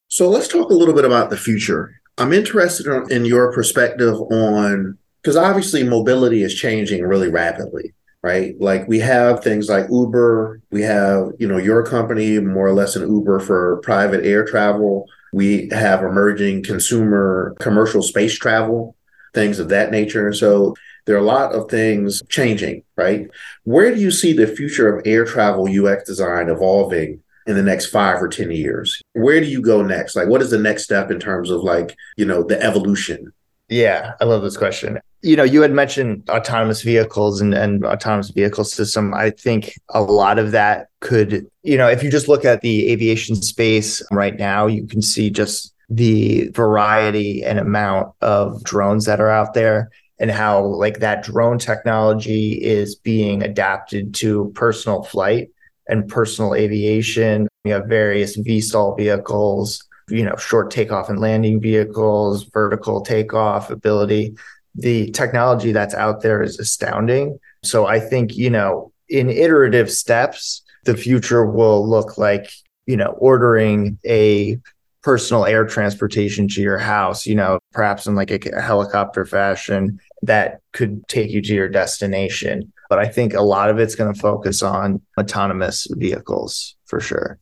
So 0.06 0.28
let's 0.28 0.46
talk 0.46 0.70
a 0.70 0.74
little 0.74 0.94
bit 0.94 1.04
about 1.04 1.30
the 1.30 1.36
future. 1.36 2.00
I'm 2.16 2.32
interested 2.32 2.86
in 3.10 3.24
your 3.24 3.52
perspective 3.52 4.14
on 4.14 4.98
because 5.22 5.36
obviously 5.36 5.82
mobility 5.82 6.42
is 6.42 6.54
changing 6.54 7.04
really 7.04 7.28
rapidly, 7.28 7.94
right? 8.22 8.54
Like 8.60 8.86
we 8.88 9.00
have 9.00 9.42
things 9.42 9.68
like 9.68 9.86
Uber, 9.90 10.60
we 10.70 10.82
have, 10.82 11.32
you 11.38 11.48
know, 11.48 11.58
your 11.58 11.84
company 11.84 12.38
more 12.38 12.66
or 12.66 12.72
less 12.72 12.96
an 12.96 13.08
Uber 13.08 13.40
for 13.40 13.80
private 13.82 14.24
air 14.24 14.44
travel. 14.44 15.06
We 15.32 15.68
have 15.70 16.02
emerging 16.02 16.62
consumer 16.62 17.54
commercial 17.60 18.02
space 18.02 18.38
travel, 18.38 18.96
things 19.34 19.58
of 19.58 19.68
that 19.68 19.90
nature. 19.90 20.32
So 20.32 20.74
there 21.08 21.16
are 21.16 21.20
a 21.20 21.22
lot 21.22 21.54
of 21.54 21.70
things 21.70 22.22
changing, 22.28 22.82
right? 22.94 23.30
Where 23.64 23.94
do 23.94 23.98
you 23.98 24.10
see 24.10 24.34
the 24.34 24.46
future 24.46 24.94
of 24.94 25.06
air 25.06 25.24
travel 25.24 25.66
UX 25.66 26.04
design 26.04 26.50
evolving 26.50 27.22
in 27.46 27.56
the 27.56 27.62
next 27.62 27.86
five 27.86 28.22
or 28.22 28.28
10 28.28 28.50
years? 28.50 29.00
Where 29.14 29.40
do 29.40 29.46
you 29.46 29.62
go 29.62 29.82
next? 29.82 30.16
Like, 30.16 30.28
what 30.28 30.42
is 30.42 30.50
the 30.50 30.58
next 30.58 30.84
step 30.84 31.10
in 31.10 31.18
terms 31.18 31.48
of 31.48 31.62
like, 31.62 31.96
you 32.18 32.26
know, 32.26 32.42
the 32.42 32.62
evolution? 32.62 33.32
Yeah, 33.70 34.12
I 34.20 34.26
love 34.26 34.42
this 34.42 34.58
question. 34.58 34.98
You 35.22 35.36
know, 35.36 35.44
you 35.44 35.62
had 35.62 35.72
mentioned 35.72 36.28
autonomous 36.28 36.82
vehicles 36.82 37.40
and, 37.40 37.54
and 37.54 37.86
autonomous 37.86 38.28
vehicle 38.28 38.64
system. 38.64 39.14
I 39.14 39.30
think 39.30 39.72
a 39.88 40.02
lot 40.02 40.38
of 40.38 40.50
that 40.50 40.88
could, 41.00 41.46
you 41.62 41.78
know, 41.78 41.88
if 41.88 42.02
you 42.02 42.10
just 42.10 42.28
look 42.28 42.44
at 42.44 42.60
the 42.60 42.92
aviation 42.92 43.34
space 43.34 44.02
right 44.12 44.38
now, 44.38 44.66
you 44.66 44.86
can 44.86 45.00
see 45.00 45.30
just 45.30 45.74
the 45.88 46.48
variety 46.48 47.42
and 47.44 47.58
amount 47.58 48.12
of 48.20 48.62
drones 48.62 49.06
that 49.06 49.20
are 49.20 49.30
out 49.30 49.54
there 49.54 49.88
and 50.20 50.30
how 50.30 50.64
like 50.64 51.00
that 51.00 51.22
drone 51.22 51.58
technology 51.58 52.52
is 52.52 52.96
being 52.96 53.42
adapted 53.42 54.14
to 54.14 54.52
personal 54.54 55.02
flight 55.02 55.50
and 55.88 56.08
personal 56.08 56.54
aviation. 56.54 57.48
You 57.64 57.72
have 57.74 57.86
various 57.86 58.36
VSTOL 58.36 58.96
vehicles, 58.96 59.86
you 60.08 60.24
know, 60.24 60.36
short 60.36 60.70
takeoff 60.70 61.08
and 61.08 61.20
landing 61.20 61.60
vehicles, 61.60 62.44
vertical 62.44 63.00
takeoff 63.00 63.70
ability. 63.70 64.36
The 64.74 65.10
technology 65.10 65.72
that's 65.72 65.94
out 65.94 66.22
there 66.22 66.42
is 66.42 66.58
astounding. 66.58 67.38
So 67.64 67.86
I 67.86 68.00
think, 68.00 68.36
you 68.36 68.50
know, 68.50 68.92
in 69.08 69.30
iterative 69.30 69.90
steps, 69.90 70.62
the 70.84 70.96
future 70.96 71.44
will 71.44 71.88
look 71.88 72.18
like, 72.18 72.50
you 72.86 72.96
know, 72.96 73.14
ordering 73.18 73.98
a 74.06 74.58
personal 75.02 75.46
air 75.46 75.64
transportation 75.64 76.48
to 76.48 76.60
your 76.60 76.78
house, 76.78 77.26
you 77.26 77.34
know, 77.34 77.58
perhaps 77.72 78.06
in 78.06 78.14
like 78.14 78.30
a 78.30 78.60
helicopter 78.60 79.24
fashion 79.24 79.98
that 80.22 80.60
could 80.72 81.06
take 81.08 81.30
you 81.30 81.42
to 81.42 81.54
your 81.54 81.68
destination. 81.68 82.72
But 82.88 82.98
I 82.98 83.06
think 83.06 83.34
a 83.34 83.42
lot 83.42 83.70
of 83.70 83.78
it's 83.78 83.94
going 83.94 84.12
to 84.12 84.18
focus 84.18 84.62
on 84.62 85.00
autonomous 85.18 85.86
vehicles 85.90 86.76
for 86.86 87.00
sure. 87.00 87.38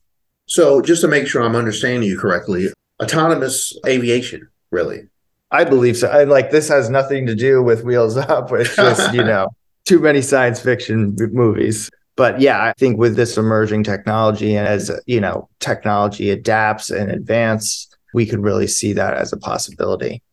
So, 0.47 0.81
just 0.81 1.01
to 1.01 1.07
make 1.07 1.27
sure 1.27 1.41
I'm 1.41 1.55
understanding 1.55 2.07
you 2.07 2.17
correctly, 2.17 2.69
autonomous 3.01 3.73
aviation, 3.85 4.47
really? 4.71 5.03
I 5.51 5.63
believe 5.63 5.97
so. 5.97 6.09
And 6.09 6.29
like 6.29 6.51
this 6.51 6.67
has 6.69 6.89
nothing 6.89 7.25
to 7.27 7.35
do 7.35 7.61
with 7.61 7.83
Wheels 7.83 8.17
Up. 8.17 8.51
It's 8.51 8.75
just, 8.75 9.13
you 9.13 9.23
know, 9.23 9.49
too 9.85 9.99
many 9.99 10.21
science 10.21 10.59
fiction 10.59 11.15
movies. 11.31 11.89
But 12.15 12.41
yeah, 12.41 12.63
I 12.63 12.73
think 12.77 12.97
with 12.97 13.15
this 13.15 13.37
emerging 13.37 13.83
technology 13.83 14.55
and 14.55 14.67
as, 14.67 14.91
you 15.05 15.21
know, 15.21 15.47
technology 15.59 16.31
adapts 16.31 16.89
and 16.89 17.11
advance, 17.11 17.87
we 18.13 18.25
could 18.25 18.39
really 18.39 18.67
see 18.67 18.91
that 18.93 19.13
as 19.13 19.31
a 19.31 19.37
possibility. 19.37 20.23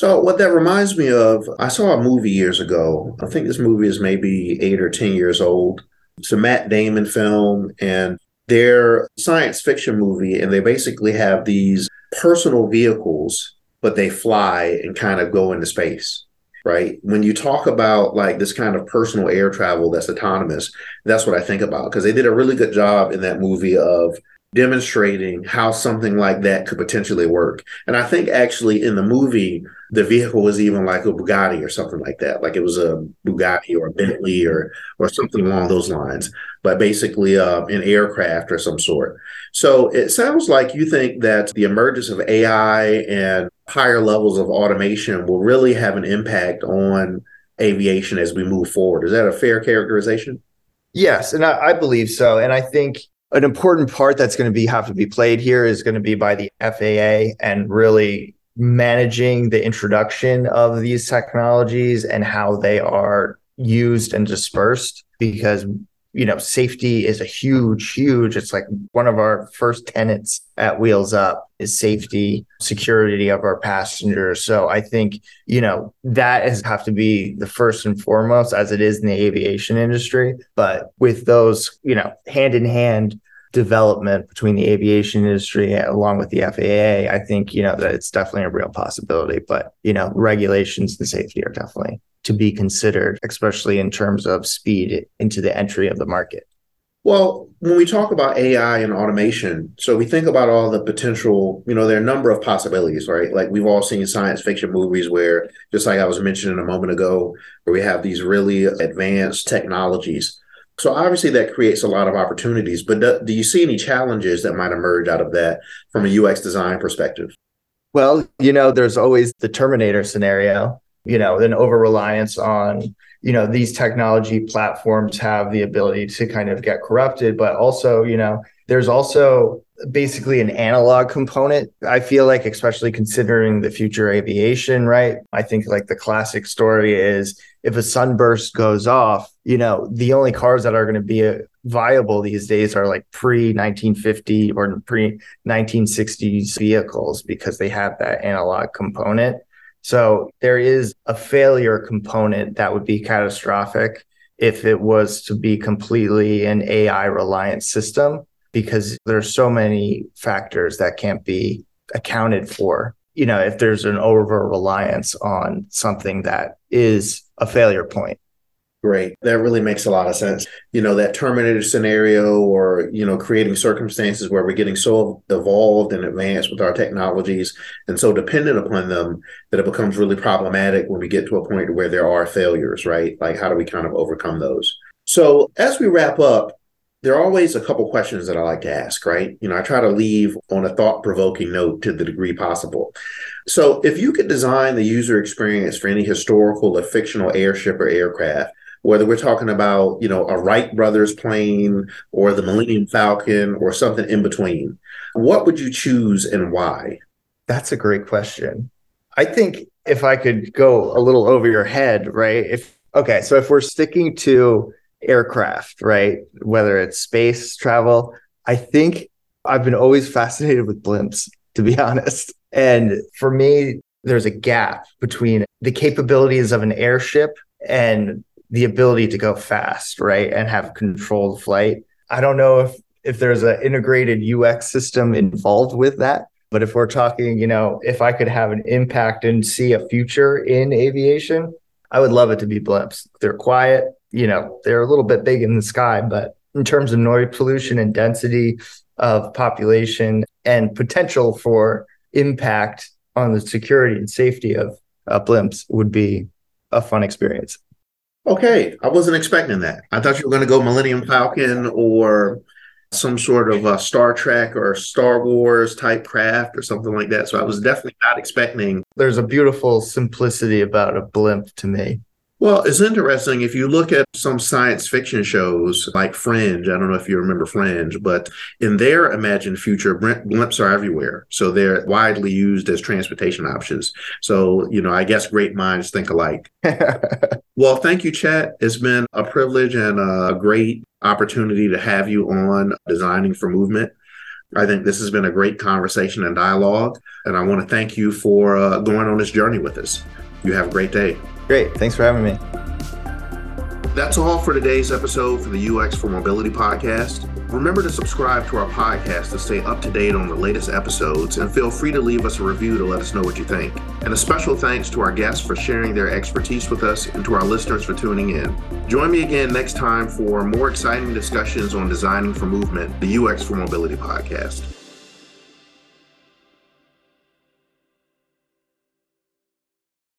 So 0.00 0.18
what 0.18 0.38
that 0.38 0.54
reminds 0.54 0.96
me 0.96 1.12
of, 1.12 1.46
I 1.58 1.68
saw 1.68 1.92
a 1.92 2.02
movie 2.02 2.30
years 2.30 2.58
ago. 2.58 3.14
I 3.20 3.26
think 3.26 3.46
this 3.46 3.58
movie 3.58 3.86
is 3.86 4.00
maybe 4.00 4.58
eight 4.62 4.80
or 4.80 4.88
ten 4.88 5.12
years 5.12 5.42
old. 5.42 5.82
It's 6.16 6.32
a 6.32 6.38
Matt 6.38 6.70
Damon 6.70 7.04
film, 7.04 7.70
and 7.82 8.18
they're 8.46 9.10
science 9.18 9.60
fiction 9.60 9.98
movie, 9.98 10.40
and 10.40 10.50
they 10.50 10.60
basically 10.60 11.12
have 11.12 11.44
these 11.44 11.86
personal 12.18 12.66
vehicles, 12.66 13.56
but 13.82 13.94
they 13.94 14.08
fly 14.08 14.80
and 14.82 14.96
kind 14.96 15.20
of 15.20 15.32
go 15.32 15.52
into 15.52 15.66
space. 15.66 16.24
Right. 16.64 16.98
When 17.02 17.22
you 17.22 17.34
talk 17.34 17.66
about 17.66 18.16
like 18.16 18.38
this 18.38 18.54
kind 18.54 18.76
of 18.76 18.86
personal 18.86 19.28
air 19.28 19.50
travel 19.50 19.90
that's 19.90 20.08
autonomous, 20.08 20.72
that's 21.04 21.26
what 21.26 21.36
I 21.36 21.42
think 21.42 21.60
about 21.60 21.90
because 21.90 22.04
they 22.04 22.12
did 22.12 22.24
a 22.24 22.34
really 22.34 22.56
good 22.56 22.72
job 22.72 23.12
in 23.12 23.20
that 23.20 23.40
movie 23.40 23.76
of 23.76 24.16
demonstrating 24.54 25.44
how 25.44 25.72
something 25.72 26.16
like 26.16 26.40
that 26.40 26.66
could 26.66 26.78
potentially 26.78 27.26
work. 27.26 27.62
And 27.86 27.98
I 27.98 28.06
think 28.06 28.30
actually 28.30 28.82
in 28.82 28.96
the 28.96 29.02
movie, 29.02 29.62
the 29.90 30.04
vehicle 30.04 30.42
was 30.42 30.60
even 30.60 30.84
like 30.84 31.04
a 31.04 31.12
Bugatti 31.12 31.62
or 31.64 31.68
something 31.68 31.98
like 31.98 32.18
that. 32.18 32.42
Like 32.42 32.56
it 32.56 32.62
was 32.62 32.78
a 32.78 33.06
Bugatti 33.26 33.76
or 33.76 33.88
a 33.88 33.92
Bentley 33.92 34.46
or 34.46 34.72
or 34.98 35.08
something 35.08 35.46
along 35.46 35.68
those 35.68 35.90
lines, 35.90 36.32
but 36.62 36.78
basically 36.78 37.38
uh, 37.38 37.64
an 37.66 37.82
aircraft 37.82 38.52
or 38.52 38.58
some 38.58 38.78
sort. 38.78 39.18
So 39.52 39.88
it 39.88 40.10
sounds 40.10 40.48
like 40.48 40.74
you 40.74 40.86
think 40.86 41.22
that 41.22 41.52
the 41.54 41.64
emergence 41.64 42.08
of 42.08 42.20
AI 42.20 42.84
and 43.08 43.50
higher 43.68 44.00
levels 44.00 44.38
of 44.38 44.48
automation 44.48 45.26
will 45.26 45.40
really 45.40 45.74
have 45.74 45.96
an 45.96 46.04
impact 46.04 46.62
on 46.62 47.22
aviation 47.60 48.18
as 48.18 48.32
we 48.32 48.44
move 48.44 48.70
forward. 48.70 49.04
Is 49.04 49.12
that 49.12 49.26
a 49.26 49.32
fair 49.32 49.60
characterization? 49.60 50.42
Yes, 50.92 51.32
and 51.32 51.44
I, 51.44 51.58
I 51.66 51.72
believe 51.72 52.10
so. 52.10 52.38
And 52.38 52.52
I 52.52 52.60
think 52.60 52.98
an 53.32 53.44
important 53.44 53.92
part 53.92 54.16
that's 54.16 54.34
going 54.36 54.50
to 54.50 54.54
be 54.54 54.66
have 54.66 54.86
to 54.86 54.94
be 54.94 55.06
played 55.06 55.40
here 55.40 55.64
is 55.64 55.82
going 55.82 55.94
to 55.94 56.00
be 56.00 56.14
by 56.14 56.34
the 56.34 56.50
FAA 56.60 57.34
and 57.44 57.70
really 57.70 58.34
managing 58.56 59.50
the 59.50 59.64
introduction 59.64 60.46
of 60.46 60.80
these 60.80 61.08
technologies 61.08 62.04
and 62.04 62.24
how 62.24 62.56
they 62.56 62.78
are 62.80 63.38
used 63.56 64.12
and 64.14 64.26
dispersed 64.26 65.04
because 65.18 65.66
you 66.12 66.24
know, 66.24 66.38
safety 66.38 67.06
is 67.06 67.20
a 67.20 67.24
huge, 67.24 67.92
huge, 67.92 68.36
it's 68.36 68.52
like 68.52 68.64
one 68.92 69.06
of 69.06 69.18
our 69.18 69.48
first 69.54 69.86
tenets 69.86 70.40
at 70.56 70.80
Wheels 70.80 71.14
Up 71.14 71.48
is 71.60 71.78
safety, 71.78 72.44
security 72.60 73.28
of 73.28 73.44
our 73.44 73.58
passengers. 73.58 74.44
So 74.44 74.68
I 74.68 74.80
think, 74.80 75.22
you 75.46 75.60
know, 75.60 75.94
that 76.02 76.42
has 76.42 76.62
have 76.62 76.84
to 76.84 76.92
be 76.92 77.34
the 77.34 77.46
first 77.46 77.86
and 77.86 78.00
foremost 78.00 78.52
as 78.52 78.72
it 78.72 78.80
is 78.80 79.00
in 79.00 79.06
the 79.06 79.12
aviation 79.12 79.76
industry. 79.76 80.34
But 80.56 80.90
with 80.98 81.26
those, 81.26 81.78
you 81.84 81.94
know, 81.94 82.12
hand 82.26 82.54
in 82.56 82.64
hand 82.64 83.20
development 83.52 84.28
between 84.28 84.54
the 84.54 84.68
aviation 84.68 85.24
industry 85.24 85.74
along 85.74 86.18
with 86.18 86.30
the 86.30 86.40
FAA, 86.40 87.12
I 87.12 87.24
think, 87.24 87.52
you 87.54 87.62
know, 87.62 87.74
that 87.76 87.94
it's 87.94 88.10
definitely 88.10 88.44
a 88.44 88.50
real 88.50 88.68
possibility. 88.68 89.40
But, 89.46 89.74
you 89.82 89.92
know, 89.92 90.12
regulations 90.14 90.98
and 90.98 91.08
safety 91.08 91.44
are 91.44 91.52
definitely 91.52 92.00
to 92.24 92.32
be 92.32 92.52
considered, 92.52 93.18
especially 93.22 93.78
in 93.78 93.90
terms 93.90 94.26
of 94.26 94.46
speed 94.46 95.06
into 95.18 95.40
the 95.40 95.56
entry 95.56 95.88
of 95.88 95.98
the 95.98 96.06
market? 96.06 96.46
Well, 97.02 97.48
when 97.60 97.78
we 97.78 97.86
talk 97.86 98.12
about 98.12 98.36
AI 98.36 98.78
and 98.80 98.92
automation, 98.92 99.74
so 99.78 99.96
we 99.96 100.04
think 100.04 100.26
about 100.26 100.50
all 100.50 100.70
the 100.70 100.82
potential, 100.82 101.64
you 101.66 101.74
know, 101.74 101.86
there 101.86 101.96
are 101.96 102.02
a 102.02 102.04
number 102.04 102.30
of 102.30 102.42
possibilities, 102.42 103.08
right? 103.08 103.32
Like 103.32 103.48
we've 103.50 103.64
all 103.64 103.82
seen 103.82 104.06
science 104.06 104.42
fiction 104.42 104.70
movies 104.70 105.08
where, 105.08 105.48
just 105.72 105.86
like 105.86 105.98
I 105.98 106.04
was 106.04 106.20
mentioning 106.20 106.58
a 106.58 106.64
moment 106.64 106.92
ago, 106.92 107.34
where 107.64 107.72
we 107.72 107.80
have 107.80 108.02
these 108.02 108.20
really 108.20 108.64
advanced 108.64 109.48
technologies. 109.48 110.39
So 110.80 110.94
obviously 110.94 111.30
that 111.30 111.54
creates 111.54 111.82
a 111.82 111.88
lot 111.88 112.08
of 112.08 112.14
opportunities, 112.14 112.82
but 112.82 113.00
do, 113.00 113.20
do 113.24 113.32
you 113.32 113.44
see 113.44 113.62
any 113.62 113.76
challenges 113.76 114.42
that 114.42 114.54
might 114.54 114.72
emerge 114.72 115.08
out 115.08 115.20
of 115.20 115.32
that 115.32 115.60
from 115.92 116.06
a 116.06 116.24
UX 116.24 116.40
design 116.40 116.78
perspective? 116.78 117.34
Well, 117.92 118.26
you 118.38 118.52
know, 118.52 118.72
there's 118.72 118.96
always 118.96 119.32
the 119.40 119.48
Terminator 119.48 120.04
scenario 120.04 120.80
you 121.04 121.18
know, 121.18 121.38
an 121.38 121.54
over 121.54 121.78
reliance 121.78 122.38
on, 122.38 122.94
you 123.22 123.32
know, 123.32 123.46
these 123.46 123.72
technology 123.72 124.40
platforms 124.40 125.18
have 125.18 125.52
the 125.52 125.62
ability 125.62 126.06
to 126.06 126.26
kind 126.26 126.48
of 126.48 126.62
get 126.62 126.82
corrupted, 126.82 127.36
but 127.36 127.56
also, 127.56 128.02
you 128.02 128.16
know, 128.16 128.42
there's 128.68 128.88
also 128.88 129.62
basically 129.90 130.40
an 130.40 130.50
analog 130.50 131.08
component. 131.08 131.72
I 131.86 132.00
feel 132.00 132.26
like, 132.26 132.44
especially 132.44 132.92
considering 132.92 133.60
the 133.60 133.70
future 133.70 134.10
aviation, 134.10 134.86
right? 134.86 135.18
I 135.32 135.42
think 135.42 135.66
like 135.66 135.86
the 135.86 135.96
classic 135.96 136.46
story 136.46 136.94
is 136.94 137.40
if 137.62 137.76
a 137.76 137.82
sunburst 137.82 138.54
goes 138.54 138.86
off, 138.86 139.30
you 139.44 139.58
know, 139.58 139.88
the 139.92 140.12
only 140.12 140.32
cars 140.32 140.62
that 140.64 140.74
are 140.74 140.84
going 140.84 140.94
to 140.94 141.00
be 141.00 141.26
uh, 141.26 141.38
viable 141.64 142.22
these 142.22 142.46
days 142.46 142.74
are 142.74 142.86
like 142.86 143.06
pre 143.10 143.52
1950 143.52 144.52
or 144.52 144.80
pre 144.86 145.18
1960s 145.46 146.58
vehicles 146.58 147.22
because 147.22 147.58
they 147.58 147.68
have 147.68 147.96
that 147.98 148.24
analog 148.24 148.72
component. 148.74 149.42
So 149.82 150.30
there 150.40 150.58
is 150.58 150.94
a 151.06 151.14
failure 151.14 151.78
component 151.78 152.56
that 152.56 152.72
would 152.74 152.84
be 152.84 153.00
catastrophic 153.00 154.04
if 154.36 154.64
it 154.64 154.80
was 154.80 155.22
to 155.24 155.34
be 155.34 155.56
completely 155.56 156.44
an 156.44 156.62
AI 156.62 157.06
reliant 157.06 157.62
system 157.62 158.26
because 158.52 158.98
there's 159.06 159.34
so 159.34 159.50
many 159.50 160.06
factors 160.16 160.78
that 160.78 160.96
can't 160.96 161.24
be 161.24 161.64
accounted 161.94 162.48
for. 162.48 162.94
You 163.14 163.26
know, 163.26 163.40
if 163.40 163.58
there's 163.58 163.84
an 163.84 163.98
over 163.98 164.48
reliance 164.48 165.14
on 165.16 165.66
something 165.68 166.22
that 166.22 166.58
is 166.70 167.22
a 167.38 167.46
failure 167.46 167.84
point. 167.84 168.18
Great. 168.82 169.14
That 169.20 169.40
really 169.40 169.60
makes 169.60 169.84
a 169.84 169.90
lot 169.90 170.06
of 170.06 170.16
sense. 170.16 170.46
You 170.72 170.80
know, 170.80 170.94
that 170.94 171.12
Terminator 171.12 171.60
scenario 171.60 172.40
or, 172.40 172.88
you 172.92 173.04
know, 173.04 173.18
creating 173.18 173.56
circumstances 173.56 174.30
where 174.30 174.42
we're 174.42 174.52
getting 174.52 174.76
so 174.76 175.22
evolved 175.28 175.92
and 175.92 176.02
advanced 176.02 176.50
with 176.50 176.62
our 176.62 176.72
technologies 176.72 177.54
and 177.88 178.00
so 178.00 178.14
dependent 178.14 178.58
upon 178.58 178.88
them 178.88 179.20
that 179.50 179.60
it 179.60 179.66
becomes 179.66 179.98
really 179.98 180.16
problematic 180.16 180.86
when 180.88 180.98
we 180.98 181.08
get 181.08 181.26
to 181.26 181.36
a 181.36 181.46
point 181.46 181.74
where 181.74 181.90
there 181.90 182.10
are 182.10 182.24
failures, 182.24 182.86
right? 182.86 183.18
Like, 183.20 183.38
how 183.38 183.50
do 183.50 183.54
we 183.54 183.66
kind 183.66 183.86
of 183.86 183.92
overcome 183.92 184.38
those? 184.38 184.78
So, 185.04 185.50
as 185.58 185.78
we 185.78 185.86
wrap 185.86 186.18
up, 186.18 186.58
there 187.02 187.14
are 187.14 187.24
always 187.24 187.56
a 187.56 187.60
couple 187.60 187.88
questions 187.88 188.26
that 188.26 188.36
I 188.36 188.42
like 188.42 188.60
to 188.62 188.74
ask, 188.74 189.06
right? 189.06 189.38
You 189.40 189.48
know, 189.48 189.56
I 189.56 189.62
try 189.62 189.80
to 189.80 189.88
leave 189.88 190.36
on 190.50 190.66
a 190.66 190.74
thought 190.74 191.02
provoking 191.02 191.50
note 191.52 191.80
to 191.82 191.92
the 191.92 192.04
degree 192.04 192.34
possible. 192.34 192.94
So, 193.48 193.80
if 193.80 193.98
you 193.98 194.12
could 194.12 194.28
design 194.28 194.74
the 194.74 194.84
user 194.84 195.18
experience 195.18 195.78
for 195.78 195.88
any 195.88 196.04
historical 196.04 196.76
or 196.76 196.82
fictional 196.82 197.34
airship 197.34 197.80
or 197.80 197.88
aircraft, 197.88 198.52
whether 198.82 199.06
we're 199.06 199.16
talking 199.16 199.48
about, 199.48 200.00
you 200.02 200.08
know, 200.08 200.28
a 200.28 200.38
Wright 200.38 200.74
brothers 200.76 201.14
plane 201.14 201.90
or 202.12 202.32
the 202.32 202.42
Millennium 202.42 202.86
Falcon 202.86 203.54
or 203.54 203.72
something 203.72 204.08
in 204.08 204.22
between, 204.22 204.78
what 205.14 205.46
would 205.46 205.58
you 205.58 205.70
choose 205.70 206.26
and 206.26 206.52
why? 206.52 206.98
That's 207.46 207.72
a 207.72 207.76
great 207.76 208.06
question. 208.06 208.70
I 209.16 209.24
think 209.24 209.68
if 209.86 210.04
I 210.04 210.16
could 210.16 210.52
go 210.52 210.96
a 210.96 211.00
little 211.00 211.26
over 211.26 211.50
your 211.50 211.64
head, 211.64 212.14
right? 212.14 212.44
If 212.46 212.78
okay, 212.94 213.22
so 213.22 213.36
if 213.36 213.48
we're 213.48 213.60
sticking 213.60 214.16
to 214.16 214.72
aircraft, 215.02 215.82
right, 215.82 216.18
whether 216.42 216.78
it's 216.78 216.98
space 216.98 217.56
travel, 217.56 218.14
I 218.46 218.56
think 218.56 219.08
I've 219.44 219.64
been 219.64 219.74
always 219.74 220.12
fascinated 220.12 220.66
with 220.66 220.82
blimps, 220.82 221.30
to 221.54 221.62
be 221.62 221.78
honest. 221.88 222.32
And 222.52 223.02
for 223.16 223.30
me, 223.30 223.80
there's 224.04 224.26
a 224.26 224.30
gap 224.30 224.86
between 225.00 225.44
the 225.60 225.72
capabilities 225.72 226.52
of 226.52 226.62
an 226.62 226.72
airship 226.72 227.36
and 227.66 228.24
the 228.50 228.64
ability 228.64 229.08
to 229.08 229.18
go 229.18 229.34
fast, 229.36 230.00
right, 230.00 230.32
and 230.32 230.48
have 230.48 230.74
controlled 230.74 231.42
flight. 231.42 231.84
I 232.08 232.20
don't 232.20 232.36
know 232.36 232.60
if 232.60 232.74
if 233.02 233.18
there's 233.18 233.42
an 233.42 233.62
integrated 233.62 234.22
UX 234.22 234.70
system 234.70 235.14
involved 235.14 235.74
with 235.74 235.98
that, 235.98 236.26
but 236.50 236.62
if 236.62 236.74
we're 236.74 236.86
talking, 236.86 237.38
you 237.38 237.46
know, 237.46 237.80
if 237.82 238.02
I 238.02 238.12
could 238.12 238.28
have 238.28 238.52
an 238.52 238.62
impact 238.66 239.24
and 239.24 239.46
see 239.46 239.72
a 239.72 239.88
future 239.88 240.36
in 240.36 240.72
aviation, 240.72 241.54
I 241.90 242.00
would 242.00 242.12
love 242.12 242.30
it 242.30 242.40
to 242.40 242.46
be 242.46 242.60
blimps. 242.60 243.08
They're 243.20 243.32
quiet, 243.32 243.84
you 244.10 244.26
know, 244.26 244.60
they're 244.64 244.82
a 244.82 244.88
little 244.88 245.04
bit 245.04 245.24
big 245.24 245.42
in 245.42 245.56
the 245.56 245.62
sky, 245.62 246.00
but 246.00 246.36
in 246.54 246.64
terms 246.64 246.92
of 246.92 246.98
noise 246.98 247.28
pollution 247.36 247.78
and 247.78 247.94
density 247.94 248.58
of 248.98 249.32
population 249.34 250.24
and 250.44 250.74
potential 250.74 251.36
for 251.38 251.86
impact 252.12 252.90
on 253.16 253.32
the 253.32 253.40
security 253.40 253.96
and 253.96 254.10
safety 254.10 254.54
of 254.54 254.78
uh, 255.06 255.20
blimps 255.20 255.64
would 255.68 255.90
be 255.90 256.28
a 256.72 256.80
fun 256.80 257.02
experience. 257.02 257.58
Okay, 258.26 258.76
I 258.82 258.88
wasn't 258.88 259.16
expecting 259.16 259.60
that. 259.60 259.82
I 259.90 260.00
thought 260.00 260.18
you 260.18 260.26
were 260.26 260.30
going 260.30 260.42
to 260.42 260.48
go 260.48 260.62
Millennium 260.62 261.06
Falcon 261.06 261.66
or 261.66 262.42
some 262.92 263.16
sort 263.18 263.52
of 263.52 263.64
a 263.64 263.78
Star 263.78 264.12
Trek 264.12 264.56
or 264.56 264.74
Star 264.74 265.24
Wars 265.24 265.76
type 265.76 266.04
craft 266.04 266.56
or 266.56 266.62
something 266.62 266.94
like 266.94 267.08
that. 267.10 267.28
So 267.28 267.40
I 267.40 267.42
was 267.42 267.60
definitely 267.60 267.96
not 268.02 268.18
expecting. 268.18 268.82
There's 268.96 269.18
a 269.18 269.22
beautiful 269.22 269.80
simplicity 269.80 270.60
about 270.60 270.96
a 270.96 271.02
blimp 271.02 271.54
to 271.56 271.66
me. 271.66 272.00
Well, 272.40 272.62
it's 272.62 272.80
interesting 272.80 273.42
if 273.42 273.54
you 273.54 273.68
look 273.68 273.92
at 273.92 274.06
some 274.14 274.38
science 274.38 274.88
fiction 274.88 275.22
shows 275.22 275.90
like 275.94 276.14
Fringe. 276.14 276.68
I 276.68 276.78
don't 276.78 276.90
know 276.90 276.96
if 276.96 277.06
you 277.06 277.18
remember 277.18 277.44
Fringe, 277.44 278.02
but 278.02 278.30
in 278.60 278.78
their 278.78 279.12
imagined 279.12 279.58
future, 279.58 279.94
blimps 279.94 280.58
are 280.58 280.72
everywhere. 280.72 281.26
So 281.28 281.52
they're 281.52 281.84
widely 281.84 282.32
used 282.32 282.70
as 282.70 282.80
transportation 282.80 283.44
options. 283.44 283.92
So, 284.22 284.66
you 284.70 284.80
know, 284.80 284.90
I 284.90 285.04
guess 285.04 285.26
great 285.26 285.54
minds 285.54 285.90
think 285.90 286.08
alike. 286.08 286.50
well, 287.56 287.76
thank 287.76 288.04
you, 288.04 288.10
Chet. 288.10 288.56
It's 288.58 288.78
been 288.78 289.06
a 289.12 289.22
privilege 289.22 289.74
and 289.74 290.00
a 290.00 290.34
great 290.34 290.82
opportunity 291.02 291.68
to 291.68 291.78
have 291.78 292.08
you 292.08 292.30
on 292.30 292.72
Designing 292.88 293.34
for 293.34 293.50
Movement. 293.50 293.92
I 294.56 294.64
think 294.64 294.86
this 294.86 294.98
has 295.00 295.10
been 295.10 295.26
a 295.26 295.30
great 295.30 295.58
conversation 295.58 296.24
and 296.24 296.34
dialogue. 296.34 296.98
And 297.26 297.36
I 297.36 297.42
want 297.42 297.60
to 297.60 297.66
thank 297.66 297.98
you 297.98 298.10
for 298.10 298.56
uh, 298.56 298.78
going 298.78 299.08
on 299.08 299.18
this 299.18 299.30
journey 299.30 299.58
with 299.58 299.76
us. 299.76 300.02
You 300.42 300.54
have 300.54 300.68
a 300.68 300.70
great 300.70 300.90
day. 300.90 301.18
Great. 301.50 301.74
Thanks 301.74 301.96
for 301.96 302.04
having 302.04 302.22
me. 302.22 302.38
That's 303.92 304.18
all 304.18 304.38
for 304.38 304.54
today's 304.54 304.92
episode 304.92 305.42
for 305.42 305.48
the 305.48 305.68
UX 305.68 305.96
for 305.96 306.08
Mobility 306.08 306.48
podcast. 306.48 307.28
Remember 307.52 307.82
to 307.82 307.90
subscribe 307.90 308.46
to 308.50 308.56
our 308.58 308.70
podcast 308.70 309.32
to 309.32 309.38
stay 309.40 309.58
up 309.58 309.82
to 309.82 309.90
date 309.90 310.14
on 310.14 310.28
the 310.28 310.34
latest 310.36 310.68
episodes 310.68 311.38
and 311.38 311.52
feel 311.52 311.68
free 311.68 311.90
to 311.90 312.00
leave 312.00 312.24
us 312.24 312.38
a 312.38 312.44
review 312.44 312.78
to 312.78 312.84
let 312.84 313.00
us 313.00 313.14
know 313.14 313.22
what 313.22 313.36
you 313.36 313.44
think. 313.44 313.74
And 314.02 314.12
a 314.12 314.16
special 314.16 314.54
thanks 314.54 314.88
to 314.90 315.00
our 315.00 315.10
guests 315.10 315.44
for 315.44 315.56
sharing 315.56 315.92
their 315.92 316.08
expertise 316.08 316.70
with 316.70 316.84
us 316.84 317.06
and 317.06 317.24
to 317.24 317.34
our 317.34 317.42
listeners 317.42 317.84
for 317.84 317.94
tuning 317.94 318.30
in. 318.30 318.88
Join 318.88 319.10
me 319.10 319.24
again 319.24 319.52
next 319.52 319.74
time 319.74 320.06
for 320.06 320.44
more 320.44 320.70
exciting 320.70 321.12
discussions 321.12 321.74
on 321.74 321.88
designing 321.88 322.32
for 322.32 322.46
movement, 322.46 323.00
the 323.00 323.18
UX 323.18 323.42
for 323.42 323.56
Mobility 323.56 323.96
podcast. 323.96 324.79